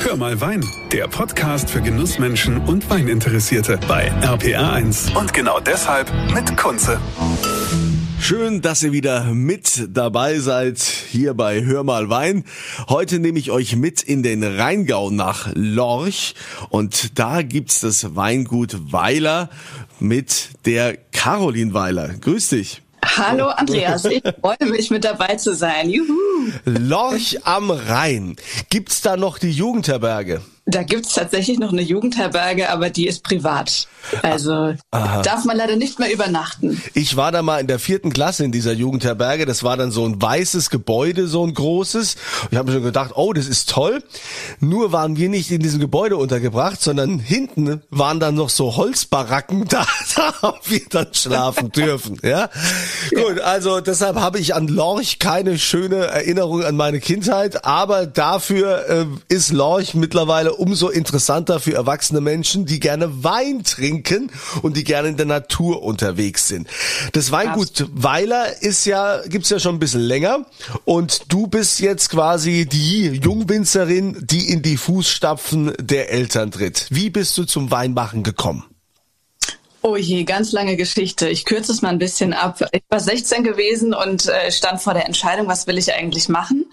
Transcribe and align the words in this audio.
Hör 0.00 0.16
mal 0.16 0.40
Wein, 0.40 0.64
der 0.92 1.08
Podcast 1.08 1.68
für 1.68 1.82
Genussmenschen 1.82 2.58
und 2.58 2.88
Weininteressierte 2.88 3.78
bei 3.88 4.10
RPR1. 4.22 5.16
Und 5.18 5.32
genau 5.32 5.58
deshalb 5.60 6.10
mit 6.32 6.56
Kunze. 6.56 7.00
Schön, 8.20 8.62
dass 8.62 8.82
ihr 8.82 8.92
wieder 8.92 9.24
mit 9.34 9.88
dabei 9.90 10.38
seid 10.38 10.78
hier 10.78 11.34
bei 11.34 11.64
Hör 11.64 11.82
mal 11.82 12.08
Wein. 12.08 12.44
Heute 12.88 13.18
nehme 13.18 13.38
ich 13.38 13.50
euch 13.50 13.76
mit 13.76 14.02
in 14.02 14.22
den 14.22 14.42
Rheingau 14.44 15.10
nach 15.10 15.50
Lorch 15.54 16.34
und 16.70 17.18
da 17.18 17.42
gibt's 17.42 17.80
das 17.80 18.14
Weingut 18.14 18.92
Weiler 18.92 19.50
mit 20.00 20.50
der 20.64 20.96
Caroline 21.12 21.74
Weiler. 21.74 22.08
Grüß 22.20 22.50
dich. 22.50 22.82
Hallo 23.04 23.48
Andreas, 23.48 24.04
ich 24.04 24.22
freue 24.40 24.70
mich 24.70 24.90
mit 24.90 25.04
dabei 25.04 25.36
zu 25.36 25.54
sein. 25.54 25.90
Juhu. 25.90 26.50
Lorch 26.64 27.38
am 27.44 27.70
Rhein. 27.70 28.36
Gibt's 28.70 29.00
da 29.00 29.16
noch 29.16 29.38
die 29.38 29.50
Jugendherberge? 29.50 30.42
Da 30.66 30.82
gibt's 30.82 31.14
tatsächlich 31.14 31.58
noch 31.58 31.72
eine 31.72 31.82
Jugendherberge, 31.82 32.68
aber 32.68 32.90
die 32.90 33.06
ist 33.06 33.24
privat. 33.24 33.88
Also 34.22 34.74
Aha. 34.90 35.22
darf 35.22 35.44
man 35.44 35.56
leider 35.56 35.76
nicht 35.76 35.98
mehr 35.98 36.12
übernachten. 36.12 36.80
Ich 36.94 37.16
war 37.16 37.32
da 37.32 37.42
mal 37.42 37.60
in 37.60 37.66
der 37.66 37.78
vierten 37.78 38.12
Klasse 38.12 38.44
in 38.44 38.52
dieser 38.52 38.72
Jugendherberge. 38.72 39.46
Das 39.46 39.62
war 39.62 39.76
dann 39.76 39.90
so 39.90 40.04
ein 40.06 40.20
weißes 40.20 40.70
Gebäude, 40.70 41.28
so 41.28 41.44
ein 41.46 41.54
großes. 41.54 42.16
Ich 42.50 42.56
habe 42.56 42.68
mir 42.68 42.76
schon 42.76 42.84
gedacht, 42.84 43.12
oh, 43.14 43.32
das 43.32 43.46
ist 43.46 43.70
toll. 43.70 44.02
Nur 44.60 44.92
waren 44.92 45.16
wir 45.16 45.28
nicht 45.28 45.50
in 45.50 45.60
diesem 45.60 45.80
Gebäude 45.80 46.16
untergebracht, 46.16 46.80
sondern 46.80 47.18
hinten 47.18 47.82
waren 47.90 48.20
dann 48.20 48.34
noch 48.34 48.48
so 48.48 48.76
Holzbaracken. 48.76 49.66
Da, 49.68 49.86
da 50.16 50.42
haben 50.42 50.58
wir 50.64 50.82
dann 50.88 51.08
schlafen 51.12 51.70
dürfen. 51.72 52.18
Ja, 52.22 52.48
gut. 53.14 53.40
Also 53.40 53.80
deshalb 53.80 54.16
habe 54.16 54.38
ich 54.38 54.54
an 54.54 54.68
Lorch 54.68 55.18
keine 55.18 55.58
schöne 55.58 55.96
Erinnerung 55.96 56.64
an 56.64 56.76
meine 56.76 57.00
Kindheit, 57.00 57.64
aber 57.64 58.06
dafür 58.06 58.88
äh, 58.88 59.06
ist 59.28 59.52
Lorch 59.52 59.94
mittlerweile 59.94 60.54
umso 60.54 60.88
interessanter 60.88 61.60
für 61.60 61.74
erwachsene 61.74 62.20
Menschen, 62.20 62.64
die 62.64 62.80
gerne 62.80 63.22
Wein 63.24 63.64
trinken 63.64 63.87
und 64.62 64.76
die 64.76 64.84
gerne 64.84 65.08
in 65.08 65.16
der 65.16 65.26
Natur 65.26 65.82
unterwegs 65.82 66.48
sind. 66.48 66.68
Das 67.12 67.30
Weingut 67.30 67.86
Weiler 67.92 68.62
ist 68.62 68.84
ja, 68.84 69.20
gibt's 69.26 69.50
ja 69.50 69.58
schon 69.58 69.76
ein 69.76 69.78
bisschen 69.78 70.02
länger 70.02 70.46
und 70.84 71.32
du 71.32 71.46
bist 71.46 71.80
jetzt 71.80 72.10
quasi 72.10 72.66
die 72.66 73.06
Jungwinzerin, 73.06 74.16
die 74.20 74.50
in 74.50 74.62
die 74.62 74.76
Fußstapfen 74.76 75.74
der 75.80 76.10
Eltern 76.10 76.50
tritt. 76.50 76.86
Wie 76.90 77.10
bist 77.10 77.36
du 77.38 77.44
zum 77.44 77.70
Weinmachen 77.70 78.22
gekommen? 78.22 78.64
Oh 79.80 79.96
je, 79.96 80.24
ganz 80.24 80.50
lange 80.50 80.76
Geschichte. 80.76 81.28
Ich 81.28 81.44
kürze 81.44 81.70
es 81.70 81.82
mal 81.82 81.90
ein 81.90 82.00
bisschen 82.00 82.32
ab. 82.32 82.60
Ich 82.72 82.82
war 82.88 82.98
16 82.98 83.44
gewesen 83.44 83.94
und 83.94 84.28
äh, 84.28 84.50
stand 84.50 84.80
vor 84.80 84.92
der 84.92 85.06
Entscheidung, 85.06 85.46
was 85.46 85.68
will 85.68 85.78
ich 85.78 85.94
eigentlich 85.94 86.28
machen. 86.28 86.66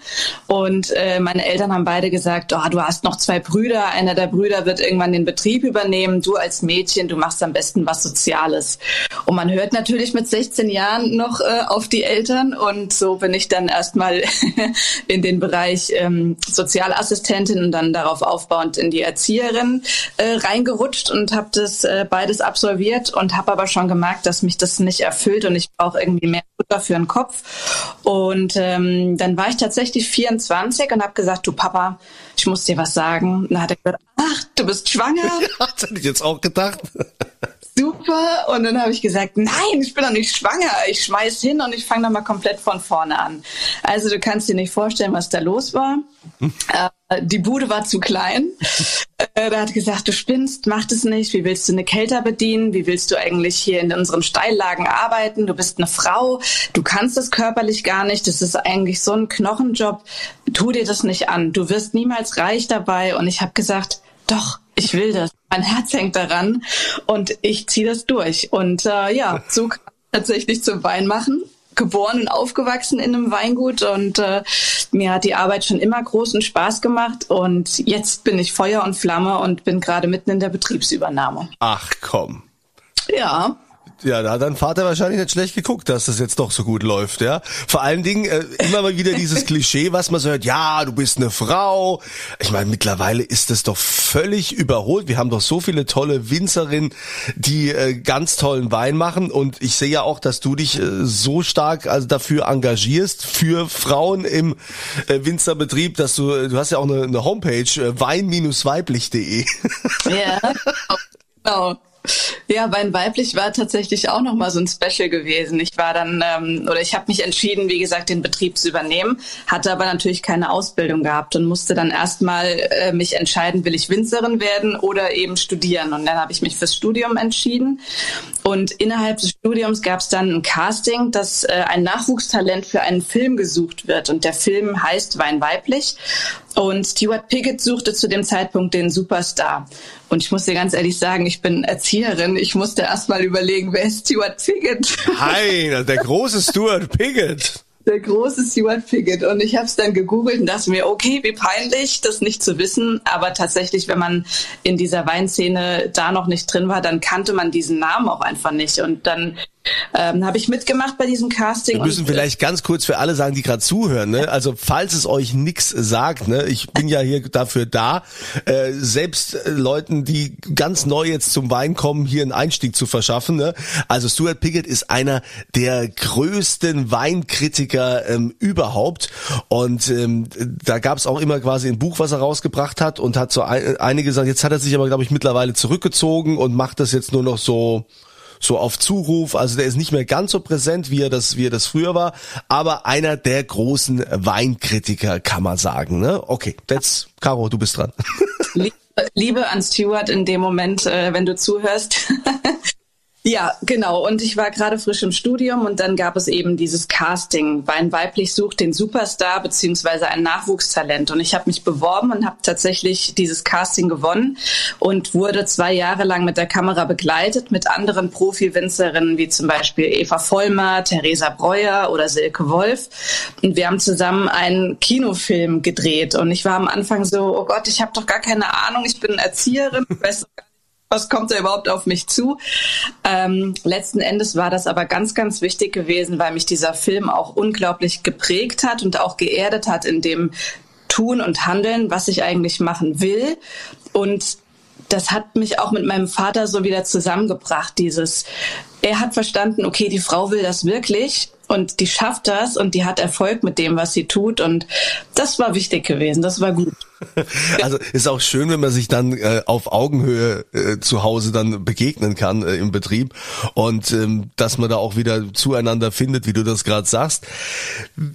Und 0.47 0.89
äh, 0.89 1.20
meine 1.20 1.45
Eltern 1.45 1.72
haben 1.72 1.86
beide 1.86 2.09
gesagt, 2.09 2.52
oh, 2.52 2.67
du 2.67 2.81
hast 2.81 3.03
noch 3.03 3.17
zwei 3.17 3.39
Brüder. 3.39 3.89
Einer 3.89 4.16
der 4.16 4.25
Brüder 4.25 4.66
wird 4.66 4.80
irgendwann 4.80 5.14
den 5.14 5.23
Betrieb 5.23 5.64
übernehmen. 5.64 6.23
Du 6.23 6.36
als 6.36 6.64
Mädchen, 6.64 7.08
du 7.08 7.16
machst 7.16 7.44
am 7.44 7.53
besten 7.53 7.86
was 7.86 8.02
Soziales. 8.02 8.80
Und 9.25 9.36
man 9.36 9.52
hört 9.52 9.72
natürlich 9.72 10.16
mit 10.16 10.28
16 10.28 10.67
Jahren 10.67 11.16
noch 11.16 11.42
äh, 11.42 11.62
auf 11.67 11.88
die 11.88 12.03
Eltern. 12.03 12.56
Und 12.56 12.92
so 12.92 13.17
bin 13.17 13.36
ich 13.36 13.47
dann 13.50 13.67
erstmal 13.67 14.23
in 15.08 15.22
den 15.22 15.40
Bereich 15.40 15.92
ähm, 15.94 16.38
Sozialassistentin 16.47 17.64
und 17.64 17.72
dann 17.72 17.94
darauf 17.94 18.23
aufbauend 18.23 18.78
in 18.78 18.90
die 18.90 19.02
Erzieherin 19.02 19.84
äh, 20.17 20.38
reingerutscht 20.38 21.12
und 21.12 21.34
habe 21.34 21.50
das 21.52 21.84
äh, 21.84 22.08
beides 22.09 22.42
absolviert 22.42 22.94
studiert 22.95 23.13
und 23.13 23.35
habe 23.35 23.51
aber 23.51 23.67
schon 23.67 23.88
gemerkt, 23.88 24.25
dass 24.25 24.41
mich 24.41 24.57
das 24.57 24.79
nicht 24.79 25.01
erfüllt 25.01 25.45
und 25.45 25.55
ich 25.55 25.69
brauche 25.77 25.99
irgendwie 25.99 26.27
mehr 26.27 26.43
Futter 26.55 26.79
für 26.79 26.93
den 26.93 27.07
Kopf. 27.07 27.43
Und 28.03 28.53
ähm, 28.55 29.17
dann 29.17 29.38
war 29.38 29.49
ich 29.49 29.57
tatsächlich 29.57 30.09
24 30.09 30.91
und 30.91 31.01
habe 31.01 31.13
gesagt, 31.13 31.47
du 31.47 31.51
Papa, 31.51 31.99
ich 32.38 32.47
muss 32.47 32.66
dir 32.66 32.77
was 32.77 32.93
sagen. 32.93 33.35
Und 33.35 33.51
dann 33.51 33.61
hat 33.61 33.71
er 33.71 33.77
gesagt, 33.77 34.03
ach, 34.17 34.43
du 34.55 34.66
bist 34.66 34.89
schwanger. 34.89 35.31
das 35.59 35.83
hätte 35.83 35.97
ich 35.99 36.05
jetzt 36.05 36.21
auch 36.21 36.41
gedacht. 36.41 36.79
Super. 38.06 38.50
Und 38.50 38.64
dann 38.64 38.80
habe 38.80 38.92
ich 38.92 39.02
gesagt, 39.02 39.38
nein, 39.38 39.81
ich 39.81 39.94
bin 39.94 40.03
doch 40.03 40.11
nicht 40.11 40.35
schwanger. 40.35 40.72
Ich 40.90 41.03
schmeiß 41.03 41.41
hin 41.41 41.62
und 41.62 41.74
ich 41.74 41.85
fange 41.85 42.03
nochmal 42.03 42.24
komplett 42.24 42.59
von 42.59 42.79
vorne 42.79 43.18
an. 43.18 43.44
Also 43.84 44.09
du 44.09 44.19
kannst 44.19 44.47
dir 44.47 44.56
nicht 44.56 44.72
vorstellen, 44.72 45.13
was 45.13 45.29
da 45.29 45.40
los 45.40 45.74
war. 45.74 45.97
Äh, 46.69 47.22
die 47.22 47.40
Bude 47.40 47.69
war 47.69 47.84
zu 47.85 48.00
klein. 48.00 48.50
Äh, 49.34 49.50
da 49.50 49.62
hat 49.62 49.74
gesagt, 49.74 50.07
du 50.07 50.12
spinnst, 50.12 50.68
mach 50.68 50.85
das 50.85 51.03
nicht. 51.03 51.34
Wie 51.34 51.44
willst 51.44 51.68
du 51.68 51.74
eine 51.74 51.84
Kälter 51.84 52.22
bedienen? 52.22 52.74
Wie 52.74 52.88
willst 52.88 53.12
du 53.12 53.18
eigentlich 53.18 53.56
hier 53.56 53.79
in 53.79 53.94
unseren 53.94 54.24
Steillagen 54.24 54.88
arbeiten? 54.88 55.47
Du 55.47 55.53
bist 55.53 55.78
eine 55.78 55.88
Frau. 55.88 56.41
Du 56.74 56.84
kannst 56.84 57.18
das 57.18 57.31
körperlich 57.31 57.84
gar 57.84 58.03
nicht. 58.03 58.28
Das 58.28 58.41
ist 58.41 58.56
eigentlich 58.56 59.02
so 59.02 59.13
ein 59.13 59.29
Knochenjob. 59.29 60.03
Tu 60.53 60.72
dir 60.72 60.85
das 60.85 61.03
nicht 61.03 61.29
an. 61.29 61.53
Du 61.53 61.69
wirst 61.69 61.94
niemals 61.94 62.38
reich 62.38 62.68
dabei. 62.68 63.16
Und 63.16 63.28
ich 63.28 63.41
habe 63.41 63.53
gesagt, 63.53 64.02
doch, 64.28 64.59
ich 64.75 64.94
will 64.94 65.13
das. 65.13 65.34
Mein 65.55 65.63
Herz 65.63 65.93
hängt 65.93 66.17
daran 66.17 66.63
und 67.05 67.38
ich 67.41 67.67
ziehe 67.67 67.88
das 67.88 68.05
durch. 68.05 68.51
Und 68.51 68.85
äh, 68.85 69.16
ja, 69.16 69.41
so 69.49 69.69
kam 69.69 69.79
tatsächlich 70.11 70.63
zum 70.63 70.83
Weinmachen. 70.83 71.43
Geboren 71.75 72.21
und 72.21 72.27
aufgewachsen 72.29 72.99
in 72.99 73.13
einem 73.13 73.31
Weingut 73.31 73.81
und 73.81 74.17
äh, 74.17 74.43
mir 74.91 75.11
hat 75.11 75.25
die 75.25 75.35
Arbeit 75.35 75.66
schon 75.66 75.77
immer 75.77 76.01
großen 76.01 76.41
Spaß 76.41 76.81
gemacht 76.81 77.29
und 77.29 77.79
jetzt 77.79 78.23
bin 78.23 78.39
ich 78.39 78.53
Feuer 78.53 78.81
und 78.85 78.93
Flamme 78.93 79.39
und 79.39 79.66
bin 79.66 79.81
gerade 79.81 80.07
mitten 80.07 80.29
in 80.29 80.39
der 80.39 80.47
Betriebsübernahme. 80.47 81.49
Ach 81.59 81.91
komm. 81.99 82.43
Ja. 83.09 83.57
Ja, 84.05 84.21
da 84.21 84.33
hat 84.33 84.41
dein 84.43 84.55
Vater 84.55 84.85
wahrscheinlich 84.85 85.19
nicht 85.19 85.31
schlecht 85.31 85.55
geguckt, 85.55 85.89
dass 85.89 86.05
das 86.05 86.19
jetzt 86.19 86.38
doch 86.38 86.51
so 86.51 86.63
gut 86.63 86.83
läuft, 86.83 87.21
ja. 87.21 87.41
Vor 87.67 87.81
allen 87.81 88.03
Dingen 88.03 88.25
äh, 88.25 88.43
immer 88.59 88.83
mal 88.83 88.97
wieder 88.97 89.13
dieses 89.13 89.45
Klischee, 89.47 89.91
was 89.93 90.11
man 90.11 90.21
so 90.21 90.29
hört, 90.29 90.45
ja, 90.45 90.85
du 90.85 90.91
bist 90.91 91.17
eine 91.17 91.31
Frau. 91.31 92.03
Ich 92.38 92.51
meine, 92.51 92.69
mittlerweile 92.69 93.23
ist 93.23 93.49
das 93.49 93.63
doch 93.63 93.77
völlig 93.77 94.53
überholt. 94.53 95.07
Wir 95.07 95.17
haben 95.17 95.31
doch 95.31 95.41
so 95.41 95.59
viele 95.59 95.88
tolle 95.88 96.29
Winzerinnen, 96.29 96.93
die 97.35 97.71
äh, 97.71 97.95
ganz 97.95 98.35
tollen 98.35 98.71
Wein 98.71 98.95
machen 98.95 99.31
und 99.31 99.59
ich 99.63 99.75
sehe 99.75 99.89
ja 99.89 100.03
auch, 100.03 100.19
dass 100.19 100.39
du 100.39 100.55
dich 100.55 100.79
äh, 100.79 101.03
so 101.03 101.41
stark 101.41 101.87
also 101.87 102.05
dafür 102.05 102.47
engagierst 102.47 103.25
für 103.25 103.67
Frauen 103.67 104.23
im 104.23 104.55
äh, 105.07 105.22
Winzerbetrieb, 105.25 105.97
dass 105.97 106.16
du 106.16 106.31
äh, 106.31 106.47
du 106.47 106.59
hast 106.59 106.69
ja 106.69 106.77
auch 106.77 106.83
eine, 106.87 107.01
eine 107.01 107.23
Homepage 107.23 107.61
äh, 107.81 107.99
wein-weiblich.de. 107.99 109.45
Ja. 110.05 110.39
Genau. 111.45 111.77
Ja, 112.47 112.71
Wein 112.71 112.93
weiblich 112.93 113.35
war 113.35 113.51
tatsächlich 113.53 114.09
auch 114.09 114.21
noch 114.21 114.33
mal 114.33 114.51
so 114.51 114.59
ein 114.59 114.67
Special 114.67 115.09
gewesen. 115.09 115.59
Ich 115.59 115.77
war 115.77 115.93
dann 115.93 116.23
ähm, 116.25 116.67
oder 116.69 116.81
ich 116.81 116.93
habe 116.93 117.05
mich 117.07 117.23
entschieden, 117.23 117.69
wie 117.69 117.79
gesagt, 117.79 118.09
den 118.09 118.21
Betrieb 118.21 118.57
zu 118.57 118.69
übernehmen, 118.69 119.19
hatte 119.47 119.71
aber 119.71 119.85
natürlich 119.85 120.21
keine 120.21 120.51
Ausbildung 120.51 121.03
gehabt 121.03 121.35
und 121.35 121.45
musste 121.45 121.73
dann 121.73 121.91
erstmal 121.91 122.45
äh, 122.45 122.91
mich 122.93 123.16
entscheiden, 123.16 123.66
will 123.66 123.75
ich 123.75 123.89
Winzerin 123.89 124.39
werden 124.39 124.75
oder 124.75 125.16
eben 125.16 125.38
studieren. 125.38 125.93
Und 125.93 126.05
dann 126.05 126.17
habe 126.17 126.31
ich 126.31 126.41
mich 126.41 126.55
fürs 126.55 126.75
Studium 126.75 127.17
entschieden. 127.17 127.79
Und 128.43 128.72
innerhalb 128.72 129.17
des 129.17 129.31
Studiums 129.31 129.81
gab 129.81 129.99
es 129.99 130.09
dann 130.09 130.29
ein 130.29 130.41
Casting, 130.41 131.11
dass 131.11 131.43
äh, 131.43 131.63
ein 131.67 131.83
Nachwuchstalent 131.83 132.66
für 132.66 132.81
einen 132.81 133.01
Film 133.01 133.37
gesucht 133.37 133.87
wird. 133.87 134.09
Und 134.09 134.23
der 134.23 134.33
Film 134.33 134.83
heißt 134.83 135.17
Wein 135.17 135.41
weiblich. 135.41 135.95
Und 136.55 136.88
Stuart 136.88 137.27
Piggott 137.27 137.61
suchte 137.61 137.93
zu 137.93 138.07
dem 138.07 138.23
Zeitpunkt 138.23 138.73
den 138.73 138.89
Superstar. 138.89 139.69
Und 140.09 140.23
ich 140.23 140.31
muss 140.31 140.45
dir 140.45 140.53
ganz 140.53 140.73
ehrlich 140.73 140.97
sagen, 140.97 141.25
ich 141.25 141.41
bin 141.41 141.63
Erzieherin. 141.63 142.38
Ich 142.38 142.55
musste 142.55 142.83
erst 142.83 143.09
mal 143.09 143.21
überlegen, 143.21 143.73
wer 143.73 143.83
ist 143.83 144.07
Stuart 144.07 144.43
Piggott? 144.43 144.95
Nein, 145.19 145.85
der 145.85 145.97
große 145.97 146.41
Stuart 146.41 146.89
Piggott 146.89 147.66
der 147.85 147.99
große 147.99 148.43
Stuart 148.45 148.88
Piggott. 148.88 149.23
Und 149.23 149.41
ich 149.41 149.55
habe 149.55 149.66
es 149.66 149.75
dann 149.75 149.93
gegoogelt 149.93 150.39
und 150.39 150.47
dachte 150.47 150.69
mir, 150.69 150.88
okay, 150.88 151.19
wie 151.23 151.33
peinlich, 151.33 152.01
das 152.01 152.21
nicht 152.21 152.43
zu 152.43 152.57
wissen. 152.57 153.01
Aber 153.05 153.33
tatsächlich, 153.33 153.87
wenn 153.87 153.99
man 153.99 154.25
in 154.63 154.77
dieser 154.77 155.05
Weinszene 155.05 155.91
da 155.93 156.11
noch 156.11 156.27
nicht 156.27 156.51
drin 156.51 156.67
war, 156.67 156.81
dann 156.81 156.99
kannte 156.99 157.33
man 157.33 157.51
diesen 157.51 157.79
Namen 157.79 158.09
auch 158.09 158.22
einfach 158.22 158.51
nicht. 158.51 158.79
Und 158.79 159.05
dann 159.07 159.37
ähm, 159.94 160.26
habe 160.26 160.38
ich 160.38 160.48
mitgemacht 160.48 160.98
bei 160.98 161.06
diesem 161.06 161.30
Casting. 161.30 161.78
Wir 161.78 161.86
müssen 161.86 162.06
äh, 162.06 162.08
vielleicht 162.08 162.40
ganz 162.40 162.64
kurz 162.64 162.86
für 162.86 162.98
alle 162.98 163.16
sagen, 163.16 163.36
die 163.36 163.42
gerade 163.42 163.62
zuhören. 163.62 164.12
Ne? 164.12 164.30
Also 164.30 164.53
falls 164.58 164.94
es 164.94 165.06
euch 165.06 165.34
nix 165.34 165.70
sagt, 165.70 166.28
ne? 166.28 166.46
ich 166.46 166.72
bin 166.72 166.88
ja 166.88 167.00
hier 167.00 167.28
dafür 167.30 167.66
da, 167.66 168.03
äh, 168.46 168.72
selbst 168.73 169.35
äh, 169.35 169.50
Leuten, 169.50 170.06
die 170.06 170.38
ganz 170.53 170.85
neu 170.85 171.06
jetzt 171.06 171.32
zum 171.32 171.50
Wein 171.50 171.76
kommen, 171.76 172.06
hier 172.06 172.22
einen 172.22 172.32
Einstieg 172.32 172.76
zu 172.76 172.85
verschaffen. 172.85 173.35
Ne? 173.35 173.53
Also 173.88 174.09
Stuart 174.09 174.40
Piggott 174.40 174.66
ist 174.66 174.90
einer 174.90 175.22
der 175.56 175.88
größten 175.88 176.91
Weinkritiker 176.91 178.08
ähm, 178.09 178.35
überhaupt 178.40 179.09
und 179.47 179.90
ähm, 179.90 180.28
da 180.64 180.79
gab 180.79 180.97
es 180.97 181.08
auch 181.08 181.20
immer 181.20 181.40
quasi 181.40 181.68
ein 181.68 181.79
Buch, 181.79 182.00
was 182.00 182.11
er 182.11 182.20
rausgebracht 182.20 182.82
hat 182.82 183.00
und 183.00 183.18
hat 183.18 183.32
so 183.32 183.41
ein, 183.41 183.78
einige 183.78 184.09
gesagt, 184.09 184.28
jetzt 184.28 184.44
hat 184.44 184.52
er 184.52 184.59
sich 184.59 184.76
aber 184.76 184.88
glaube 184.88 185.03
ich 185.03 185.11
mittlerweile 185.11 185.53
zurückgezogen 185.53 186.38
und 186.38 186.53
macht 186.53 186.79
das 186.79 186.91
jetzt 186.91 187.11
nur 187.11 187.23
noch 187.23 187.38
so 187.38 187.85
so 188.40 188.58
auf 188.58 188.79
Zuruf. 188.79 189.35
Also 189.35 189.58
der 189.58 189.66
ist 189.66 189.78
nicht 189.78 189.91
mehr 189.91 190.05
ganz 190.05 190.32
so 190.32 190.40
präsent, 190.40 190.90
wie 190.90 191.02
er 191.02 191.09
das, 191.09 191.37
wie 191.37 191.47
er 191.47 191.49
das 191.49 191.66
früher 191.67 191.96
war, 191.96 192.14
aber 192.47 192.85
einer 192.85 193.17
der 193.17 193.43
großen 193.43 194.05
Weinkritiker, 194.09 195.20
kann 195.20 195.43
man 195.43 195.58
sagen. 195.58 195.99
Ne? 195.99 196.22
Okay, 196.28 196.55
jetzt, 196.70 197.09
Caro, 197.20 197.49
du 197.49 197.58
bist 197.58 197.78
dran. 197.78 197.91
Liebe 199.14 199.47
an 199.49 199.61
Stuart 199.61 200.09
in 200.09 200.26
dem 200.26 200.41
Moment, 200.41 200.85
äh, 200.85 201.14
wenn 201.14 201.26
du 201.26 201.35
zuhörst. 201.35 202.14
Ja, 203.27 203.53
genau. 203.63 204.05
Und 204.05 204.22
ich 204.22 204.37
war 204.37 204.51
gerade 204.51 204.77
frisch 204.77 205.01
im 205.01 205.11
Studium 205.11 205.66
und 205.66 205.79
dann 205.79 205.95
gab 205.95 206.16
es 206.16 206.27
eben 206.27 206.57
dieses 206.57 206.87
Casting. 206.87 207.66
Wein 207.66 207.91
weiblich 207.91 208.35
sucht 208.35 208.59
den 208.59 208.72
Superstar 208.72 209.41
beziehungsweise 209.41 210.07
ein 210.09 210.22
Nachwuchstalent. 210.22 211.09
Und 211.09 211.19
ich 211.19 211.33
habe 211.33 211.45
mich 211.47 211.63
beworben 211.63 212.11
und 212.11 212.23
habe 212.23 212.35
tatsächlich 212.43 213.16
dieses 213.16 213.43
Casting 213.43 213.89
gewonnen 213.89 214.37
und 214.77 215.16
wurde 215.16 215.45
zwei 215.45 215.73
Jahre 215.73 216.03
lang 216.03 216.23
mit 216.23 216.37
der 216.37 216.45
Kamera 216.45 216.85
begleitet 216.85 217.49
mit 217.49 217.67
anderen 217.67 218.11
Profi-Winzerinnen 218.11 219.17
wie 219.17 219.27
zum 219.27 219.47
Beispiel 219.47 219.85
Eva 219.85 220.19
Vollmer, 220.19 220.83
Theresa 220.83 221.29
Breuer 221.29 221.89
oder 221.91 222.09
Silke 222.09 222.47
Wolf. 222.47 222.89
Und 223.41 223.55
wir 223.55 223.66
haben 223.66 223.79
zusammen 223.79 224.29
einen 224.29 224.79
Kinofilm 224.79 225.63
gedreht. 225.63 226.13
Und 226.13 226.29
ich 226.29 226.45
war 226.45 226.57
am 226.57 226.67
Anfang 226.67 227.05
so, 227.05 227.35
oh 227.35 227.45
Gott, 227.45 227.67
ich 227.67 227.81
habe 227.81 227.91
doch 227.91 228.05
gar 228.05 228.19
keine 228.19 228.53
Ahnung, 228.67 228.83
ich 228.85 228.99
bin 228.99 229.17
Erzieherin, 229.17 229.87
weiß 229.89 230.27
was 230.96 231.09
kommt 231.09 231.30
da 231.30 231.38
überhaupt 231.38 231.68
auf 231.68 231.86
mich 231.86 232.08
zu? 232.08 232.38
Ähm, 233.03 233.53
letzten 233.64 234.00
Endes 234.00 234.36
war 234.36 234.50
das 234.50 234.66
aber 234.66 234.86
ganz, 234.86 235.14
ganz 235.14 235.42
wichtig 235.42 235.74
gewesen, 235.74 236.18
weil 236.18 236.34
mich 236.34 236.46
dieser 236.46 236.74
Film 236.74 237.09
auch 237.09 237.36
unglaublich 237.36 238.02
geprägt 238.02 238.64
hat 238.64 238.82
und 238.82 239.00
auch 239.00 239.18
geerdet 239.18 239.68
hat 239.68 239.84
in 239.86 240.02
dem 240.02 240.32
Tun 240.88 241.20
und 241.20 241.46
Handeln, 241.46 241.92
was 241.92 242.08
ich 242.08 242.24
eigentlich 242.24 242.62
machen 242.62 243.02
will. 243.02 243.38
Und 243.92 244.38
das 244.88 245.12
hat 245.12 245.36
mich 245.36 245.59
auch 245.59 245.72
mit 245.72 245.86
meinem 245.86 246.08
Vater 246.08 246.47
so 246.47 246.64
wieder 246.64 246.86
zusammengebracht. 246.86 247.78
Dieses, 247.78 248.24
er 248.82 249.02
hat 249.02 249.14
verstanden, 249.14 249.66
okay, 249.66 249.90
die 249.90 250.00
Frau 250.00 250.32
will 250.32 250.44
das 250.44 250.66
wirklich 250.66 251.32
und 251.47 251.80
die 251.80 251.88
schafft 251.88 252.28
das 252.28 252.58
und 252.58 252.76
die 252.76 252.86
hat 252.86 253.00
Erfolg 253.00 253.44
mit 253.44 253.58
dem, 253.58 253.76
was 253.76 253.94
sie 253.94 254.08
tut. 254.08 254.42
Und 254.42 254.68
das 255.14 255.40
war 255.40 255.56
wichtig 255.56 255.86
gewesen. 255.86 256.22
Das 256.22 256.42
war 256.42 256.51
gut. 256.51 256.74
Also 257.62 257.77
ist 257.94 258.08
auch 258.08 258.22
schön, 258.22 258.50
wenn 258.50 258.60
man 258.60 258.72
sich 258.72 258.88
dann 258.88 259.13
äh, 259.13 259.42
auf 259.46 259.72
Augenhöhe 259.72 260.46
äh, 260.53 260.80
zu 260.80 261.03
Hause 261.03 261.32
dann 261.32 261.65
begegnen 261.65 262.15
kann 262.15 262.42
äh, 262.42 262.56
im 262.56 262.72
Betrieb 262.72 263.13
und 263.53 263.92
ähm, 263.92 264.30
dass 264.38 264.58
man 264.58 264.70
da 264.70 264.77
auch 264.77 264.96
wieder 264.96 265.34
zueinander 265.34 265.92
findet, 265.92 266.25
wie 266.25 266.34
du 266.34 266.44
das 266.44 266.63
gerade 266.63 266.88
sagst. 266.88 267.27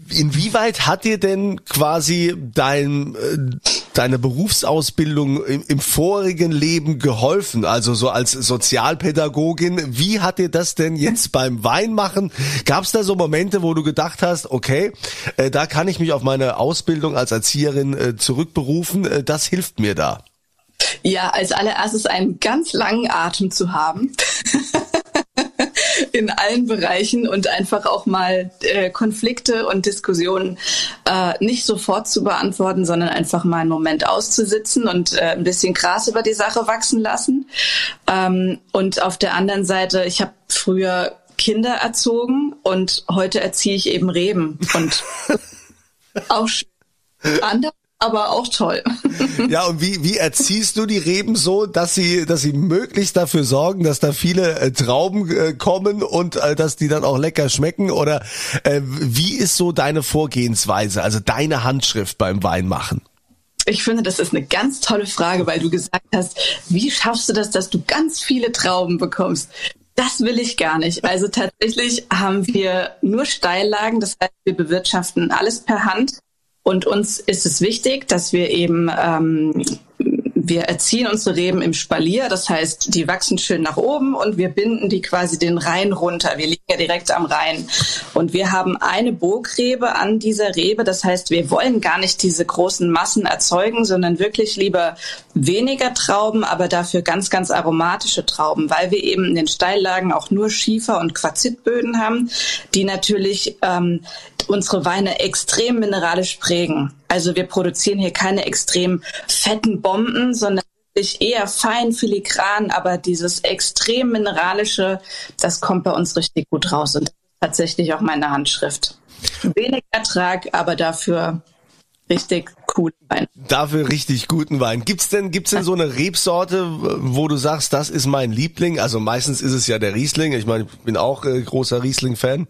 Inwieweit 0.09 0.87
hat 0.87 1.05
dir 1.05 1.19
denn 1.19 1.65
quasi 1.65 2.35
dein 2.39 3.15
äh, 3.15 3.80
deine 3.95 4.19
Berufsausbildung 4.19 5.45
im, 5.45 5.65
im 5.67 5.81
vorigen 5.81 6.53
Leben 6.53 6.99
geholfen? 6.99 7.65
Also 7.65 7.95
so 7.95 8.11
als 8.11 8.33
Sozialpädagogin, 8.33 9.99
wie 9.99 10.21
hat 10.21 10.39
dir 10.39 10.49
das 10.49 10.75
denn 10.75 10.97
jetzt 10.97 11.33
beim 11.33 11.65
Weinmachen? 11.65 12.33
Gab 12.65 12.85
es 12.85 12.93
da 12.93 13.03
so 13.03 13.15
Momente, 13.15 13.63
wo 13.63 13.75
du 13.75 13.83
gedacht 13.83 14.23
hast, 14.23 14.51
okay, 14.51 14.93
äh, 15.37 15.51
da 15.51 15.67
kann 15.67 15.89
ich 15.89 15.99
mich 15.99 16.13
auf 16.13 16.23
meine 16.23 16.57
Ausbildung 16.57 17.17
als 17.17 17.33
Erzieherin 17.33 17.97
äh, 17.97 18.17
zurückberufen, 18.17 19.05
äh, 19.07 19.23
das 19.23 19.47
hilft 19.47 19.81
mir 19.81 19.95
da? 19.95 20.25
Ja, 21.03 21.31
als 21.31 21.53
allererstes 21.53 22.07
einen 22.07 22.41
ganz 22.41 22.73
langen 22.73 23.11
Atem 23.11 23.51
zu 23.51 23.73
haben. 23.73 24.13
in 26.13 26.31
allen 26.31 26.67
Bereichen 26.67 27.29
und 27.29 27.49
einfach 27.49 27.87
auch 27.87 28.07
mal 28.07 28.51
äh, 28.61 28.91
Konflikte 28.91 29.67
und 29.67 29.87
Diskussionen 29.87 30.59
äh, 31.05 31.33
nicht 31.45 31.65
sofort 31.65 32.09
zu 32.09 32.25
beantworten, 32.25 32.85
sondern 32.85 33.09
einfach 33.09 33.45
mal 33.45 33.59
einen 33.59 33.71
Moment 33.71 34.07
auszusitzen 34.07 34.87
und 34.87 35.13
äh, 35.15 35.33
ein 35.33 35.45
bisschen 35.45 35.75
Gras 35.75 36.09
über 36.09 36.23
die 36.23 36.35
Sache 36.35 36.67
wachsen 36.67 37.01
lassen. 37.01 37.49
Ähm, 38.07 38.59
und 38.73 39.03
auf 39.03 39.19
der 39.19 39.35
anderen 39.35 39.65
Seite, 39.65 40.05
ich 40.05 40.21
habe 40.21 40.33
früher 40.49 41.17
Kinder 41.39 41.75
erzogen 41.75 42.55
und 42.63 43.05
heute 43.11 43.41
erziehe 43.41 43.75
ich 43.75 43.89
eben 43.89 44.11
Reben 44.11 44.59
und 44.75 45.05
auch 46.29 46.49
anders 47.41 47.73
aber 48.01 48.31
auch 48.31 48.49
toll. 48.49 48.83
Ja, 49.49 49.67
und 49.67 49.81
wie, 49.81 50.03
wie 50.03 50.17
erziehst 50.17 50.77
du 50.77 50.87
die 50.87 50.99
Reben 50.99 51.37
so, 51.37 51.67
dass 51.67 51.95
sie, 51.95 52.25
dass 52.25 52.41
sie 52.41 52.55
möglichst 52.55 53.17
dafür 53.17 53.45
sorgen, 53.45 53.85
dass 53.85 54.01
da 54.01 54.13
viele 54.13 54.59
äh, 54.59 54.73
Trauben 54.73 55.31
äh, 55.31 55.53
kommen 55.53 56.03
und 56.03 56.37
äh, 56.37 56.57
dass 56.57 56.77
die 56.77 56.89
dann 56.89 57.05
auch 57.05 57.19
lecker 57.19 57.49
schmecken? 57.51 57.91
Oder 57.91 58.25
äh, 58.65 58.81
wie 58.83 59.35
ist 59.35 59.57
so 59.57 59.73
deine 59.73 60.03
Vorgehensweise, 60.03 61.03
also 61.03 61.21
deine 61.21 61.63
Handschrift 61.63 62.17
beim 62.17 62.43
Weinmachen? 62.43 63.03
Ich 63.67 63.85
finde, 63.85 64.03
das 64.03 64.19
ist 64.19 64.35
eine 64.35 64.47
ganz 64.47 64.81
tolle 64.81 65.07
Frage, 65.07 65.47
weil 65.47 65.61
du 65.61 65.69
gesagt 65.69 66.07
hast, 66.15 66.39
wie 66.69 66.91
schaffst 66.91 67.29
du 67.29 67.35
das, 67.35 67.51
dass 67.51 67.69
du 67.69 67.83
ganz 67.87 68.21
viele 68.21 68.53
Trauben 68.53 68.97
bekommst? 68.97 69.51
Das 69.95 70.21
will 70.21 70.39
ich 70.39 70.57
gar 70.57 70.79
nicht. 70.79 71.05
Also 71.05 71.29
tatsächlich 71.29 72.07
haben 72.11 72.47
wir 72.47 72.97
nur 73.03 73.27
Steillagen, 73.27 74.01
das 74.01 74.17
heißt, 74.21 74.33
wir 74.45 74.57
bewirtschaften 74.57 75.31
alles 75.31 75.61
per 75.61 75.85
Hand 75.85 76.13
und 76.63 76.87
uns 76.87 77.19
ist 77.19 77.47
es 77.47 77.61
wichtig, 77.61 78.09
dass 78.09 78.33
wir 78.33 78.51
eben 78.51 78.91
ähm, 78.97 79.63
wir 80.49 80.63
erziehen 80.63 81.07
unsere 81.07 81.37
Reben 81.37 81.63
im 81.63 81.73
Spalier, 81.73 82.29
das 82.29 82.49
heißt, 82.49 82.95
die 82.95 83.07
wachsen 83.09 83.39
schön 83.39 83.63
nach 83.63 83.77
oben 83.77 84.15
und 84.15 84.37
wir 84.37 84.49
binden 84.49 84.89
die 84.89 85.03
quasi 85.03 85.39
den 85.39 85.59
Rhein 85.59 85.93
runter. 85.93 86.33
Wir 86.37 86.47
liegen 86.47 86.63
ja 86.69 86.77
direkt 86.77 87.11
am 87.11 87.27
Rhein. 87.27 87.69
Und 88.15 88.33
wir 88.33 88.53
haben 88.53 88.77
eine 88.77 89.13
Burgrebe 89.13 89.97
an 89.97 90.19
dieser 90.19 90.55
Rebe, 90.57 90.85
das 90.85 91.05
heißt, 91.05 91.31
wir 91.31 91.51
wollen 91.51 91.81
gar 91.81 91.99
nicht 91.99 92.23
diese 92.23 92.45
großen 92.45 92.91
Massen 92.91 93.27
erzeugen, 93.27 93.85
sondern 93.85 94.19
wirklich 94.19 94.57
lieber 94.57 94.97
weniger 95.35 95.95
Trauben, 95.95 96.45
aber 96.45 96.69
dafür 96.69 97.03
ganz, 97.03 97.31
ganz 97.31 97.51
aromatische 97.51 98.27
Trauben, 98.27 98.71
weil 98.71 98.91
wir 98.91 99.03
eben 99.03 99.25
in 99.25 99.35
den 99.35 99.49
Steillagen 99.49 100.13
auch 100.13 100.31
nur 100.31 100.51
Schiefer- 100.51 101.01
und 101.01 101.15
Quarzitböden 101.15 102.01
haben, 102.01 102.31
die 102.75 102.85
natürlich 102.85 103.57
ähm, 103.63 104.01
unsere 104.49 104.85
Weine 104.85 105.21
extrem 105.21 105.79
mineralisch 105.79 106.37
prägen. 106.37 106.93
Also 107.09 107.35
wir 107.35 107.45
produzieren 107.45 107.99
hier 107.99 108.13
keine 108.13 108.47
extrem 108.47 109.03
fetten 109.27 109.81
Bomben, 109.81 110.30
sondern 110.35 110.65
wirklich 110.95 111.21
eher 111.21 111.47
fein 111.47 111.93
filigran, 111.93 112.71
aber 112.71 112.99
dieses 112.99 113.41
extrem 113.41 114.11
mineralische, 114.11 115.01
das 115.41 115.61
kommt 115.61 115.85
bei 115.85 115.93
uns 115.93 116.17
richtig 116.17 116.49
gut 116.51 116.73
raus 116.73 116.97
und 116.97 117.13
tatsächlich 117.41 117.95
auch 117.95 118.01
meine 118.01 118.31
Handschrift. 118.31 118.99
Wenig 119.55 119.83
Ertrag, 119.91 120.49
aber 120.53 120.77
dafür 120.77 121.43
richtig 122.09 122.51
coolen 122.67 122.95
Wein. 123.09 123.27
Dafür 123.49 123.89
richtig 123.89 124.29
guten 124.29 124.61
Wein. 124.61 124.85
Gibt's 124.85 125.09
denn, 125.09 125.31
gibt's 125.31 125.51
denn 125.51 125.63
so 125.63 125.73
eine 125.73 125.97
Rebsorte, 125.97 126.67
wo 126.69 127.29
du 127.29 127.37
sagst, 127.37 127.73
das 127.73 127.89
ist 127.91 128.07
mein 128.07 128.33
Liebling? 128.33 128.81
Also 128.81 129.01
meistens 129.01 129.41
ist 129.41 129.53
es 129.53 129.67
ja 129.67 129.79
der 129.79 129.95
Riesling. 129.95 130.33
Ich 130.33 130.47
meine, 130.47 130.65
ich 130.65 130.79
bin 130.81 130.97
auch 130.97 131.25
äh, 131.25 131.41
großer 131.41 131.83
Riesling-Fan. 131.83 132.49